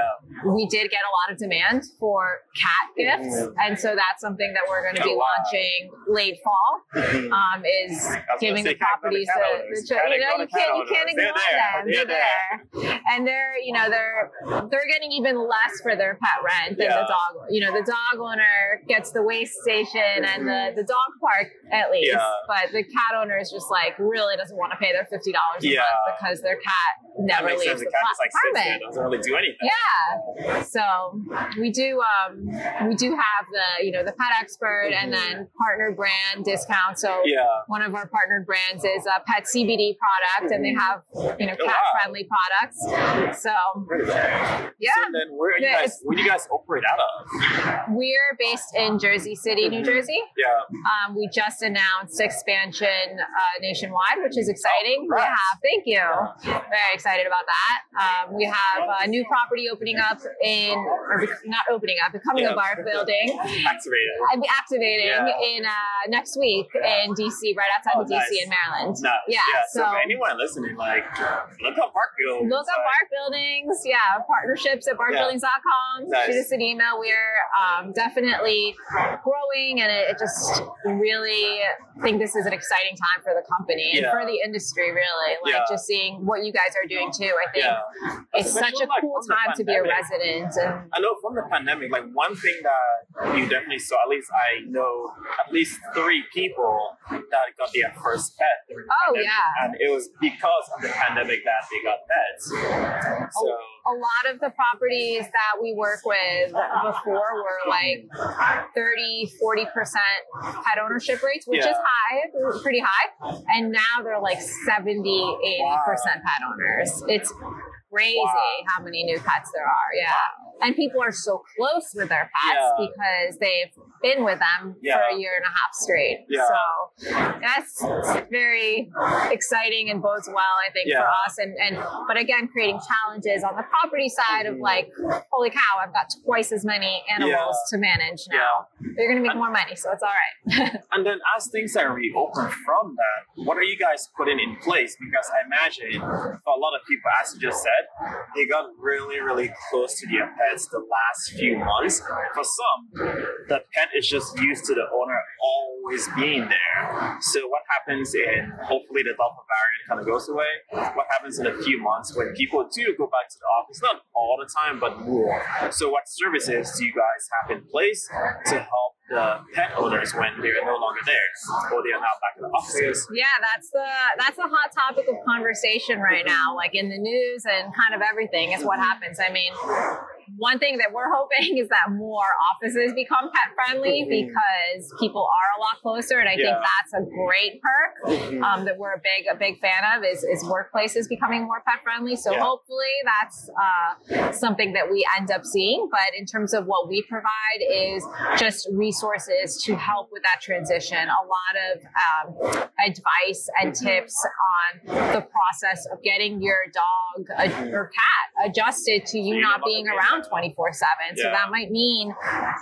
We 0.54 0.68
did 0.68 0.90
get 0.90 1.02
a 1.02 1.12
lot 1.28 1.32
of 1.34 1.38
demand 1.38 1.84
for 2.00 2.40
cat 2.56 2.90
gifts. 2.98 3.36
And 3.66 3.78
so 3.80 3.90
that's 3.96 4.22
something 4.22 4.54
that 4.54 4.64
we're 4.70 4.82
going 4.84 4.96
to 4.96 5.04
be 5.04 5.12
Oh, 5.12 5.18
wow. 5.18 5.26
launching 5.44 5.92
late 6.08 6.38
fall 6.44 6.82
um, 6.96 7.64
is 7.84 7.92
I 8.06 8.08
was 8.08 8.16
gonna 8.16 8.40
giving 8.40 8.64
the 8.64 8.76
properties 8.76 9.28
the, 9.28 9.86
the 9.90 9.96
you 10.10 10.20
know 10.20 10.38
you 10.40 10.48
can't 10.48 10.78
you 10.78 10.86
can't 10.90 11.10
ignore 11.10 11.34
there. 11.34 11.84
them 11.84 11.92
They're 11.92 12.06
they're 12.06 12.18
there 12.86 13.02
and 13.12 13.28
they're 13.28 13.58
you 13.64 13.74
know 13.74 13.90
they're 13.90 14.32
they're 14.72 14.88
getting 14.88 15.12
even 15.12 15.38
less 15.38 15.82
for 15.84 15.96
their 15.96 16.16
pet 16.16 16.40
rent 16.46 16.78
than 16.78 16.88
Yeah. 16.88 17.02
the 17.02 17.08
dog 17.08 17.48
you 17.50 17.60
know 17.62 17.72
the 17.74 17.84
dog 17.84 18.20
owner 18.22 18.41
gets 18.88 19.12
the 19.12 19.22
waste 19.24 19.54
station 19.62 20.24
and 20.26 20.48
the, 20.48 20.74
the 20.76 20.84
dog 20.84 21.10
park 21.20 21.48
at 21.72 21.92
least 21.92 22.12
Yeah. 22.14 22.32
but 22.48 22.72
the 22.72 22.84
cat 22.84 23.14
owner 23.20 23.38
is 23.40 23.50
just 23.52 23.70
like 23.72 23.98
really 24.00 24.36
doesn't 24.38 24.58
want 24.58 24.72
to 24.72 24.78
pay 24.78 24.92
their 24.92 25.04
$50 25.12 25.20
a 25.32 25.34
Yeah. 25.62 25.80
month 25.82 26.18
because 26.20 26.42
their 26.42 26.56
cat 26.56 26.92
never 27.20 27.50
leaves 27.52 27.64
sense. 27.66 27.80
the 27.80 27.86
The 27.86 27.92
cat 27.92 28.16
like 28.20 28.32
apartment 28.32 28.82
doesn't 28.88 29.04
really 29.04 29.20
do 29.20 29.36
anything. 29.36 29.68
yeah. 29.68 30.64
So 30.64 30.82
we 31.60 31.72
do 31.72 32.02
um 32.02 32.48
we 32.88 32.96
do 32.96 33.12
have 33.12 33.44
the 33.52 33.86
you 33.86 33.92
know 33.92 34.04
the 34.04 34.14
pet 34.14 34.32
expert 34.40 34.92
and 34.96 35.14
then 35.14 35.48
partner 35.62 35.92
brand 35.96 36.46
discount. 36.46 36.98
So 37.00 37.22
Yeah. 37.26 37.44
one 37.68 37.82
of 37.82 37.94
our 37.96 38.08
partnered 38.08 38.46
brands 38.46 38.84
is 38.84 39.06
a 39.06 39.20
pet 39.28 39.44
CBD 39.46 39.98
product 39.98 40.54
and 40.54 40.64
they 40.64 40.74
have 40.74 41.02
you 41.40 41.48
know 41.48 41.56
Oh, 41.60 41.66
cat 41.66 41.76
wow. 41.76 42.00
friendly 42.02 42.28
products. 42.28 42.80
So 43.44 43.54
yeah. 44.80 44.92
So 44.96 45.02
then 45.12 45.36
where 45.38 45.56
are 45.56 45.60
you 45.60 45.68
guys 45.72 46.00
where 46.04 46.16
do 46.16 46.24
you 46.24 46.30
guys 46.30 46.48
operate 46.52 46.84
out 46.92 47.00
of? 47.00 47.94
We're 47.96 48.21
based 48.40 48.76
in 48.76 49.00
Jersey 49.00 49.36
City, 49.36 49.70
New 49.70 49.84
Jersey. 49.84 50.18
Yeah. 50.38 50.48
Um, 51.08 51.16
we 51.16 51.30
just 51.34 51.62
announced 51.62 52.20
expansion 52.20 52.88
uh, 53.20 53.56
nationwide, 53.62 54.18
which 54.24 54.38
is 54.38 54.50
exciting. 54.50 55.08
Oh, 55.12 55.16
congrats. 55.16 55.30
yeah, 55.30 55.60
thank 55.64 55.84
you. 55.86 56.52
Very 56.70 56.94
excited 56.94 57.28
about 57.28 57.46
that. 57.46 57.78
Um, 58.28 58.36
we 58.36 58.46
have 58.46 58.84
a 59.04 59.08
new 59.08 59.26
property 59.26 59.68
opening 59.72 59.98
up 59.98 60.20
in, 60.44 60.72
or 60.78 61.28
not 61.46 61.66
opening 61.72 61.98
up, 62.06 62.12
becoming 62.14 62.44
Yeah. 62.44 62.52
a 62.52 62.56
Bark 62.56 62.80
building. 62.86 63.38
Activated. 63.40 64.16
I'm 64.32 64.44
activating 64.50 65.08
Yeah. 65.08 65.28
in 65.58 65.66
uh, 65.66 65.72
next 66.10 66.38
week 66.40 66.68
in 66.76 67.14
DC, 67.14 67.56
right 67.58 67.68
outside 67.78 67.94
Oh, 67.98 68.02
of 68.02 68.08
DC 68.08 68.18
nice. 68.18 68.44
in 68.44 68.50
Maryland. 68.50 68.96
No, 69.02 69.12
Yeah, 69.28 69.40
So, 69.72 69.82
so- 69.82 69.96
anyone 70.04 70.38
listening, 70.38 70.76
like, 70.76 71.06
look 71.62 71.78
up 71.78 71.94
Bark 71.94 72.12
Buildings. 72.18 72.50
Look 72.52 72.62
up 72.68 72.78
like, 72.78 72.86
Bark 72.86 73.08
Buildings. 73.12 73.82
Yeah, 73.86 73.98
partnerships 74.28 74.88
at 74.88 74.98
barkbuildings.com. 74.98 76.10
Nice. 76.10 76.26
Shoot 76.28 76.40
us 76.42 76.52
an 76.52 76.62
email. 76.62 77.00
We're 77.00 77.36
um, 77.58 77.92
definitely 77.94 78.11
growing, 78.16 79.82
and 79.82 79.92
it, 79.92 80.10
it 80.12 80.18
just 80.20 80.62
really 80.86 81.60
think 82.02 82.20
this 82.20 82.36
is 82.36 82.46
an 82.46 82.54
exciting 82.54 82.96
time 82.98 83.24
for 83.24 83.34
the 83.34 83.44
company 83.58 83.92
and 83.96 84.04
Yeah. 84.06 84.12
for 84.12 84.26
the 84.26 84.40
industry, 84.44 84.92
really. 84.92 85.38
Like 85.44 85.54
Yeah. 85.54 85.66
just 85.70 85.86
seeing 85.86 86.26
what 86.26 86.44
you 86.44 86.52
guys 86.52 86.74
are 86.82 86.88
doing 86.88 87.12
too. 87.12 87.30
I 87.32 87.52
think 87.52 87.66
Yeah. 87.66 88.20
it's 88.34 88.52
such 88.54 88.74
a 88.82 88.86
like, 88.88 89.02
cool 89.02 89.20
time 89.28 89.54
to 89.56 89.64
be 89.64 89.76
a 89.76 89.84
resident. 89.84 90.52
And 90.58 90.90
I 90.94 91.00
know 91.00 91.16
from 91.22 91.36
the 91.36 91.44
pandemic, 91.50 91.92
like 91.92 92.06
one 92.14 92.36
thing 92.36 92.62
that 92.64 93.38
you 93.38 93.48
definitely 93.48 93.80
saw, 93.80 93.96
at 94.04 94.10
least 94.10 94.30
I 94.34 94.62
know 94.68 95.14
at 95.46 95.52
least 95.54 95.80
three 95.94 96.24
people 96.34 96.98
that 97.10 97.46
got 97.58 97.70
their 97.74 97.94
first 98.02 98.38
pet 98.38 98.48
Oh, 98.72 99.14
pandemic. 99.14 99.26
yeah. 99.26 99.66
And 99.66 99.76
it 99.80 99.92
was 99.92 100.10
because 100.20 100.66
of 100.76 100.82
the 100.82 100.90
pandemic 100.90 101.44
that 101.46 101.62
they 101.70 101.84
got 101.84 102.00
pets. 102.08 102.50
So, 103.34 103.58
a 103.88 103.94
lot 103.94 104.34
of 104.34 104.40
the 104.40 104.52
properties 104.52 105.24
that 105.26 105.62
we 105.62 105.74
work 105.74 106.02
with 106.06 106.52
before 106.52 107.36
were 107.44 107.60
like 107.70 108.01
30 108.76 109.32
40% 109.44 109.66
pet 110.44 110.78
ownership 110.84 111.22
rates 111.24 111.46
which 111.48 111.60
is 111.62 111.76
high 111.76 112.62
pretty 112.62 112.80
high. 112.80 113.38
And 113.56 113.72
now 113.72 114.04
they're 114.04 114.22
like 114.22 114.40
70 114.42 115.00
80% 115.00 115.98
pet 116.06 116.42
owners. 116.48 117.04
It's 117.08 117.34
crazy 117.94 118.16
Wow. 118.18 118.34
how 118.78 118.84
many 118.84 119.04
new 119.04 119.18
pets 119.20 119.52
there 119.54 119.66
are 119.66 119.92
yeah. 119.98 120.66
And 120.66 120.76
people 120.76 121.02
are 121.02 121.12
so 121.12 121.42
close 121.58 121.92
with 121.96 122.10
their 122.10 122.30
pets 122.34 122.66
Yeah. 122.80 122.86
because 122.88 123.38
they've 123.40 123.74
been 124.02 124.24
with 124.24 124.40
them 124.40 124.76
for 124.76 125.16
a 125.16 125.18
year 125.18 125.32
and 125.38 125.46
a 125.46 125.54
half 125.54 125.72
straight 125.74 126.26
Yeah. 126.30 126.48
so 126.48 127.40
that's 127.42 128.28
very 128.30 128.92
exciting 129.30 129.90
and 129.90 130.02
bodes 130.02 130.28
well 130.28 130.56
i 130.68 130.72
think 130.72 130.88
Yeah. 130.90 131.02
for 131.02 131.10
us 131.26 131.38
and 131.38 131.56
and 131.58 131.78
but 132.08 132.18
again 132.18 132.48
creating 132.48 132.80
challenges 132.80 133.44
on 133.44 133.56
the 133.56 133.64
property 133.64 134.10
side 134.10 134.46
of 134.46 134.56
mm-hmm. 134.56 134.64
like 134.64 134.92
holy 135.32 135.50
cow 135.50 135.80
i've 135.82 135.94
got 135.94 136.08
twice 136.26 136.52
as 136.52 136.66
many 136.66 137.04
animals 137.14 137.56
to 137.70 137.78
manage 137.78 138.26
now 138.32 138.68
they're 138.96 139.10
gonna 139.10 139.22
make 139.22 139.36
more 139.36 139.52
money 139.52 139.76
so 139.76 139.92
it's 139.92 140.04
all 140.04 140.10
right 140.10 140.72
and 140.92 141.06
then 141.06 141.20
as 141.36 141.48
things 141.52 141.76
are 141.76 141.94
reopened 141.94 142.54
from 142.66 142.96
that, 142.96 143.46
what 143.46 143.58
are 143.58 143.64
you 143.64 143.78
guys 143.78 144.10
putting 144.18 144.40
in 144.40 144.58
place? 144.64 144.96
Because 145.00 145.30
I 145.30 145.46
imagine 145.46 146.02
for 146.02 146.52
a 146.56 146.60
lot 146.60 146.74
of 146.74 146.82
people, 146.88 147.10
as 147.22 147.34
you 147.34 147.40
just 147.42 147.62
said, 147.62 147.84
they 148.36 148.46
got 148.46 148.66
really, 148.78 149.20
really 149.20 149.52
close 149.70 150.00
to 150.00 150.08
their 150.08 150.34
pets 150.38 150.68
the 150.68 150.80
last 150.80 151.38
few 151.38 151.58
months. 151.58 152.02
For 152.34 152.44
some, 152.44 152.80
the 153.48 153.60
pet 153.74 153.90
is 153.96 154.08
just 154.08 154.38
used 154.40 154.66
to 154.66 154.74
the 154.74 154.84
owner 154.94 155.20
always 155.42 156.08
being 156.16 156.48
there. 156.48 157.18
So 157.22 157.48
what 157.48 157.64
happens 157.70 158.14
in 158.16 158.52
hopefully 158.64 159.04
the 159.04 159.14
Delta 159.18 159.44
variant 159.50 159.88
kind 159.88 160.00
of 160.00 160.06
goes 160.06 160.30
away? 160.30 160.48
What 160.70 161.08
happens 161.10 161.40
in 161.40 161.48
a 161.48 161.58
few 161.64 161.82
months 161.82 162.16
when 162.16 162.34
people 162.34 162.68
do 162.74 162.96
go 162.98 163.08
back 163.08 163.30
to 163.30 163.38
the 163.40 163.46
office? 163.46 163.82
Not 163.82 164.02
all 164.14 164.38
the 164.40 164.50
time, 164.54 164.80
but 164.80 165.02
more. 165.02 165.42
So 165.72 165.90
what 165.90 166.08
services 166.08 166.74
do 166.78 166.86
you 166.86 166.94
guys 166.94 167.30
have 167.42 167.58
in 167.58 167.64
place 167.66 168.08
to 168.08 168.56
help 168.56 168.96
the 169.12 169.44
pet 169.54 169.72
owners 169.78 170.16
when 170.16 170.32
they're 170.42 170.64
no 170.64 170.80
longer 170.80 171.04
there 171.06 171.30
or 171.72 171.84
they 171.84 171.92
are 171.92 172.00
now 172.00 172.16
back 172.24 172.40
in 172.40 172.44
the 172.44 172.50
offices? 172.56 173.08
yeah 173.14 173.36
that's 173.44 173.70
the 173.72 173.86
that's 174.18 174.38
a 174.40 174.48
hot 174.48 174.72
topic 174.72 175.06
of 175.12 175.16
conversation 175.28 176.00
right 176.00 176.24
now 176.26 176.56
like 176.56 176.74
in 176.74 176.88
the 176.88 176.98
news 176.98 177.46
and 177.46 177.74
kind 177.76 177.94
of 177.94 178.02
everything 178.02 178.54
is 178.54 178.64
what 178.64 178.80
happens 178.80 179.20
i 179.20 179.32
mean 179.32 179.52
one 180.38 180.60
thing 180.60 180.78
that 180.78 180.94
we're 180.94 181.12
hoping 181.14 181.58
is 181.58 181.68
that 181.70 181.92
more 181.92 182.32
offices 182.54 182.94
become 182.94 183.30
pet 183.32 183.52
friendly 183.56 184.08
mm-hmm. 184.08 184.28
because 184.28 184.94
people 185.00 185.28
are 185.28 185.50
a 185.51 185.51
lot 185.62 185.78
closer 185.82 186.18
and 186.20 186.28
i 186.28 186.36
think 186.36 186.58
that's 186.70 186.94
a 187.00 187.04
great 187.22 187.62
perk 187.62 187.92
um, 188.44 188.66
that 188.66 188.76
we're 188.78 188.94
a 188.94 189.02
big 189.12 189.22
a 189.32 189.38
big 189.38 189.60
fan 189.62 189.82
of 189.96 190.04
is, 190.04 190.24
is 190.24 190.44
workplaces 190.46 191.08
becoming 191.08 191.44
more 191.44 191.62
pet 191.68 191.80
friendly. 191.84 192.16
So 192.16 192.32
Yeah. 192.32 192.42
hopefully 192.42 192.96
that's 193.12 193.50
uh, 193.64 194.32
something 194.32 194.74
that 194.74 194.90
we 194.90 195.06
end 195.20 195.30
up 195.32 195.46
seeing 195.46 195.88
but 195.92 196.10
in 196.18 196.26
terms 196.26 196.54
of 196.54 196.66
what 196.66 196.88
we 196.90 197.04
provide 197.04 197.62
is 197.72 198.04
just 198.38 198.68
resources 198.74 199.62
to 199.66 199.76
help 199.76 200.10
with 200.12 200.24
that 200.24 200.42
transition. 200.42 200.98
A 200.98 201.24
lot 201.38 201.54
of 201.70 201.76
um, 202.08 202.70
advice 202.86 203.50
and 203.62 203.76
tips 203.76 204.16
on 204.56 205.14
the 205.14 205.22
process 205.36 205.86
of 205.92 206.02
getting 206.04 206.42
your 206.42 206.58
dog 206.74 207.28
uh, 207.38 207.70
or 207.76 207.90
cat 207.90 208.50
adjusted 208.50 209.06
to 209.06 209.20
you 209.20 209.40
not 209.42 209.62
being 209.64 209.86
have 209.86 209.96
to 209.96 210.02
be 210.02 210.14
around 210.14 210.24
24 210.24 210.74
7 210.74 210.90
so 211.18 211.28
Yeah. 211.28 211.32
that 211.34 211.52
might 211.52 211.70
mean 211.72 212.14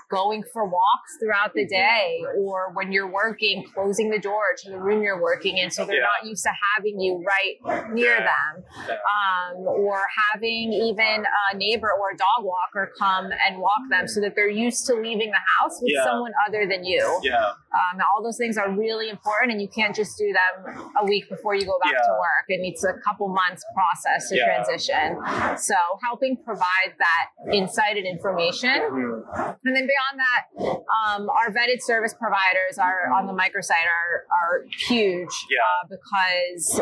going 0.09 0.43
for 0.51 0.65
walks 0.65 1.11
throughout 1.21 1.53
the 1.53 1.65
day 1.65 2.21
or 2.37 2.71
when 2.73 2.88
you're 2.91 3.11
working 3.11 3.63
closing 3.73 4.09
the 4.09 4.19
door 4.19 4.43
to 4.57 4.69
the 4.71 4.79
room 4.79 5.01
you're 5.03 5.21
working 5.21 5.57
in 5.57 5.69
so 5.71 5.85
they're 5.85 5.97
Yeah. 5.97 6.07
not 6.21 6.27
used 6.27 6.43
to 6.43 6.51
having 6.75 6.99
you 6.99 7.23
right 7.25 7.89
near 7.93 8.15
Yeah. 8.17 8.23
them 8.31 8.63
Yeah. 8.87 8.95
um, 8.95 9.67
or 9.67 10.01
having 10.33 10.73
even 10.73 11.25
a 11.51 11.55
neighbor 11.57 11.89
or 11.91 12.11
a 12.13 12.17
dog 12.17 12.43
walker 12.45 12.91
come 12.97 13.31
and 13.47 13.59
walk 13.59 13.81
them 13.89 14.07
so 14.07 14.21
that 14.21 14.35
they're 14.35 14.49
used 14.49 14.85
to 14.87 14.93
leaving 14.95 15.31
the 15.31 15.43
house 15.59 15.79
with 15.81 15.93
someone 16.03 16.31
other 16.47 16.65
than 16.65 16.83
you. 16.83 17.19
Yeah. 17.23 17.35
Um, 17.69 18.01
all 18.15 18.23
those 18.23 18.37
things 18.37 18.57
are 18.57 18.69
really 18.71 19.09
important, 19.09 19.51
and 19.51 19.61
you 19.61 19.67
can't 19.67 19.95
just 19.95 20.17
do 20.17 20.33
them 20.33 20.89
a 20.99 21.05
week 21.05 21.29
before 21.29 21.53
you 21.53 21.65
go 21.65 21.77
back 21.83 21.93
to 21.93 22.11
work. 22.13 22.45
It 22.47 22.61
needs 22.61 22.83
a 22.83 22.93
couple 23.07 23.27
months 23.29 23.63
process 23.75 24.29
to 24.29 24.43
transition. 24.43 25.19
So, 25.57 25.75
helping 26.03 26.37
provide 26.43 26.95
that 26.97 27.53
insight 27.53 27.97
and 27.97 28.07
information. 28.07 28.69
Mm. 28.73 29.57
And 29.65 29.75
then 29.75 29.85
beyond 29.87 30.15
that, 30.17 30.43
um, 30.65 31.29
our 31.29 31.49
vetted 31.53 31.81
service 31.81 32.15
providers 32.17 32.78
are 32.79 33.11
on 33.13 33.27
the 33.27 33.33
microsite 33.33 33.85
are 33.85 34.25
are 34.41 34.65
huge 34.87 35.29
Yeah. 35.49 35.59
uh, 35.83 35.87
because 35.89 36.81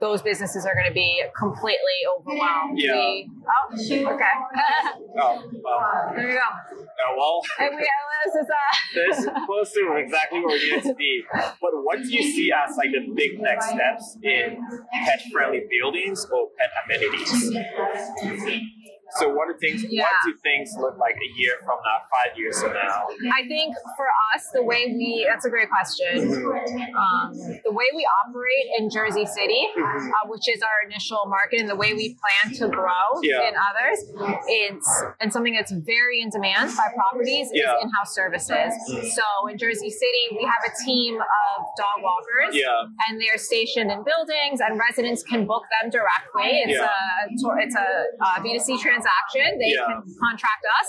those 0.00 0.22
businesses 0.22 0.64
are 0.64 0.74
going 0.74 0.86
to 0.88 0.94
be 0.94 1.22
completely 1.36 1.98
overwhelmed. 2.18 2.78
Yeah. 2.78 2.94
We, 2.94 3.28
oh, 3.46 3.76
shoot. 3.76 4.06
Okay. 4.06 4.24
Oh, 5.20 5.42
well, 5.62 6.12
there 6.16 6.30
you 6.30 6.38
go. 6.38 6.40
uh, 6.40 7.16
well 7.16 7.42
And 7.58 7.76
we 7.76 7.86
this 8.24 8.34
is 8.34 8.48
uh, 8.50 8.54
this 8.94 9.18
is 9.18 9.28
close 9.46 9.72
to 9.72 9.96
exactly 9.96 10.40
where 10.40 10.56
we 10.58 10.70
need 10.72 10.82
to 10.82 10.94
be. 10.94 11.22
But 11.32 11.70
what 11.82 11.98
do 12.02 12.08
you 12.08 12.22
see 12.22 12.50
as 12.52 12.76
like 12.76 12.90
the 12.92 13.12
big 13.14 13.40
next 13.40 13.68
steps 13.70 14.16
in 14.22 14.60
pet-friendly 15.04 15.62
buildings 15.70 16.26
or 16.32 16.48
pet 16.58 16.70
amenities? 16.84 17.56
So 19.18 19.28
what 19.28 19.48
do 19.48 19.54
things? 19.58 19.84
Yeah. 19.88 20.02
What 20.04 20.12
do 20.24 20.34
things 20.42 20.70
look 20.78 20.96
like 20.98 21.16
a 21.16 21.30
year 21.38 21.54
from 21.64 21.78
now, 21.82 21.98
five 22.10 22.38
years 22.38 22.60
from 22.62 22.72
now? 22.74 23.06
I 23.34 23.46
think 23.48 23.74
for 23.96 24.06
us, 24.34 24.46
the 24.52 24.62
way 24.62 24.86
we, 24.94 25.26
that's 25.28 25.44
a 25.44 25.50
great 25.50 25.68
question. 25.68 26.30
Um, 26.94 27.32
the 27.64 27.72
way 27.72 27.86
we 27.94 28.06
operate 28.24 28.66
in 28.78 28.90
Jersey 28.90 29.26
City, 29.26 29.66
uh, 29.76 30.28
which 30.28 30.48
is 30.48 30.62
our 30.62 30.86
initial 30.88 31.24
market, 31.26 31.60
and 31.60 31.68
the 31.68 31.76
way 31.76 31.94
we 31.94 32.16
plan 32.20 32.54
to 32.54 32.68
grow 32.68 33.20
Yeah. 33.22 33.48
in 33.48 33.54
others, 33.58 33.98
it's, 34.46 34.88
and 35.20 35.32
something 35.32 35.54
that's 35.54 35.72
very 35.72 36.20
in 36.22 36.30
demand 36.30 36.70
by 36.76 36.86
properties 36.94 37.48
Yeah. 37.52 37.76
is 37.76 37.84
in 37.84 37.90
house 37.98 38.14
services. 38.14 38.72
So 39.14 39.24
in 39.50 39.58
Jersey 39.58 39.90
City, 39.90 40.24
we 40.38 40.44
have 40.44 40.62
a 40.70 40.72
team 40.84 41.20
of 41.20 41.56
dog 41.76 41.98
walkers. 42.02 42.54
And 43.08 43.20
they're 43.20 43.38
stationed 43.38 43.90
in 43.90 44.04
buildings, 44.04 44.60
and 44.60 44.78
residents 44.78 45.22
can 45.22 45.46
book 45.46 45.64
them 45.80 45.90
directly. 45.90 46.62
It's 46.64 46.78
a 46.78 46.90
it's 47.58 47.74
a 47.74 48.04
uh, 48.20 48.38
B2C 48.42 48.78
transaction. 48.80 48.99
They 49.04 49.72
Yeah. 49.74 49.86
can 49.86 50.02
contract 50.20 50.64
us, 50.80 50.88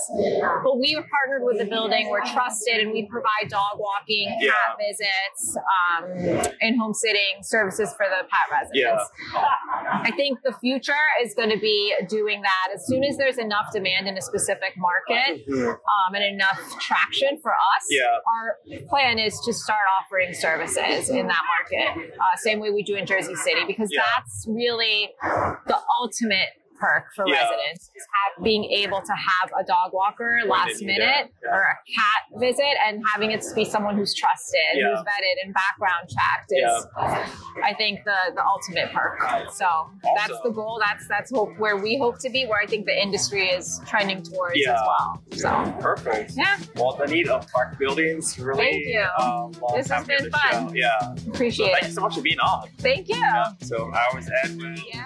but 0.64 0.78
we 0.80 0.96
are 0.96 1.06
partnered 1.08 1.44
with 1.44 1.58
the 1.60 1.66
building. 1.66 2.10
We're 2.10 2.26
trusted, 2.26 2.80
and 2.82 2.92
we 2.92 3.08
provide 3.08 3.50
dog 3.50 3.78
walking, 3.80 4.28
Yeah. 4.40 4.52
cat 4.52 4.78
visits, 4.80 5.58
um, 5.58 6.52
in-home 6.62 6.94
sitting 6.94 7.42
services 7.44 7.94
for 7.96 8.06
the 8.08 8.28
pet 8.28 8.48
residents. 8.52 9.10
I 9.36 10.12
think 10.16 10.40
the 10.44 10.54
future 10.60 10.94
is 11.22 11.34
going 11.36 11.50
to 11.50 11.60
be 11.60 11.94
doing 12.08 12.42
that 12.42 12.68
as 12.74 12.86
soon 12.88 13.04
as 13.04 13.18
there's 13.18 13.38
enough 13.38 13.72
demand 13.74 14.08
in 14.08 14.18
a 14.18 14.22
specific 14.22 14.74
market 14.78 15.44
um, 15.50 16.16
and 16.16 16.24
enough 16.24 16.60
traction 16.80 17.40
for 17.42 17.52
us. 17.52 17.86
Yeah. 17.90 18.06
Our 18.06 18.58
plan 18.90 19.20
is 19.20 19.40
to 19.42 19.54
start 19.54 19.82
offering 20.00 20.34
services 20.34 21.10
in 21.10 21.28
that 21.28 21.44
market, 21.60 22.14
uh, 22.20 22.38
same 22.38 22.60
way 22.60 22.70
we 22.72 22.84
do 22.84 22.96
in 22.96 23.06
Jersey 23.06 23.36
City, 23.36 23.66
because 23.66 23.90
Yeah. 23.92 24.02
that's 24.16 24.46
really 24.50 25.14
the 25.22 25.80
ultimate 26.00 26.50
perk 26.82 27.06
for 27.16 27.26
Yeah. 27.28 27.36
residents 27.44 27.92
is 27.96 28.06
have, 28.18 28.44
being 28.44 28.64
able 28.66 29.02
to 29.02 29.14
have 29.14 29.48
a 29.60 29.64
dog 29.64 29.94
walker 29.94 30.42
last 30.48 30.82
minute. 30.82 31.30
Yeah. 31.44 31.50
or 31.56 31.62
a 31.62 31.78
cat 31.98 32.22
visit 32.40 32.76
and 32.86 33.02
having 33.14 33.32
it 33.32 33.44
be 33.56 33.66
someone 33.66 33.96
who's 33.98 34.14
trusted, 34.16 34.60
Yeah. 34.74 34.90
who's 34.90 35.00
vetted 35.00 35.38
and 35.46 35.54
background 35.54 36.10
checked 36.16 36.50
is, 36.52 36.88
I 37.64 37.74
think, 37.74 38.00
the 38.06 38.18
the 38.36 38.44
ultimate 38.54 38.92
perk. 38.94 39.20
So 39.52 39.68
that's 40.16 40.38
the 40.44 40.50
goal. 40.52 40.82
That's 40.86 41.08
that's 41.08 41.30
hope, 41.32 41.58
where 41.60 41.78
we 41.78 41.98
hope 41.98 42.18
to 42.20 42.30
be. 42.30 42.46
Where 42.46 42.60
I 42.62 42.66
think 42.66 42.86
the 42.86 42.98
industry 43.08 43.50
is 43.50 43.80
trending 43.88 44.24
towards 44.24 44.56
as 44.68 44.82
well. 44.92 45.24
So 45.34 45.50
Perfect. 45.80 46.32
yeah, 46.36 46.58
Well, 46.76 46.94
the 46.96 47.08
need 47.08 47.28
of 47.28 47.46
Bark 47.54 47.78
Buildings 47.78 48.38
really. 48.40 48.64
Thank 48.72 48.86
you. 48.86 49.06
Um, 49.20 49.52
This 49.76 49.90
has 49.90 50.06
been 50.08 50.30
fun. 50.32 50.70
show. 50.70 50.74
Yeah. 50.74 51.00
So 51.16 51.32
appreciate 51.32 51.72
thank 51.74 51.84
you 51.84 51.90
it. 51.90 51.94
so 51.94 52.02
much 52.02 52.16
for 52.16 52.22
being 52.22 52.40
on. 52.40 52.70
Thank 52.80 53.10
you. 53.10 53.24
So 53.62 53.92
I 53.94 54.16
was 54.16 54.30
Edwin. 54.44 54.78
Yeah. 54.94 55.06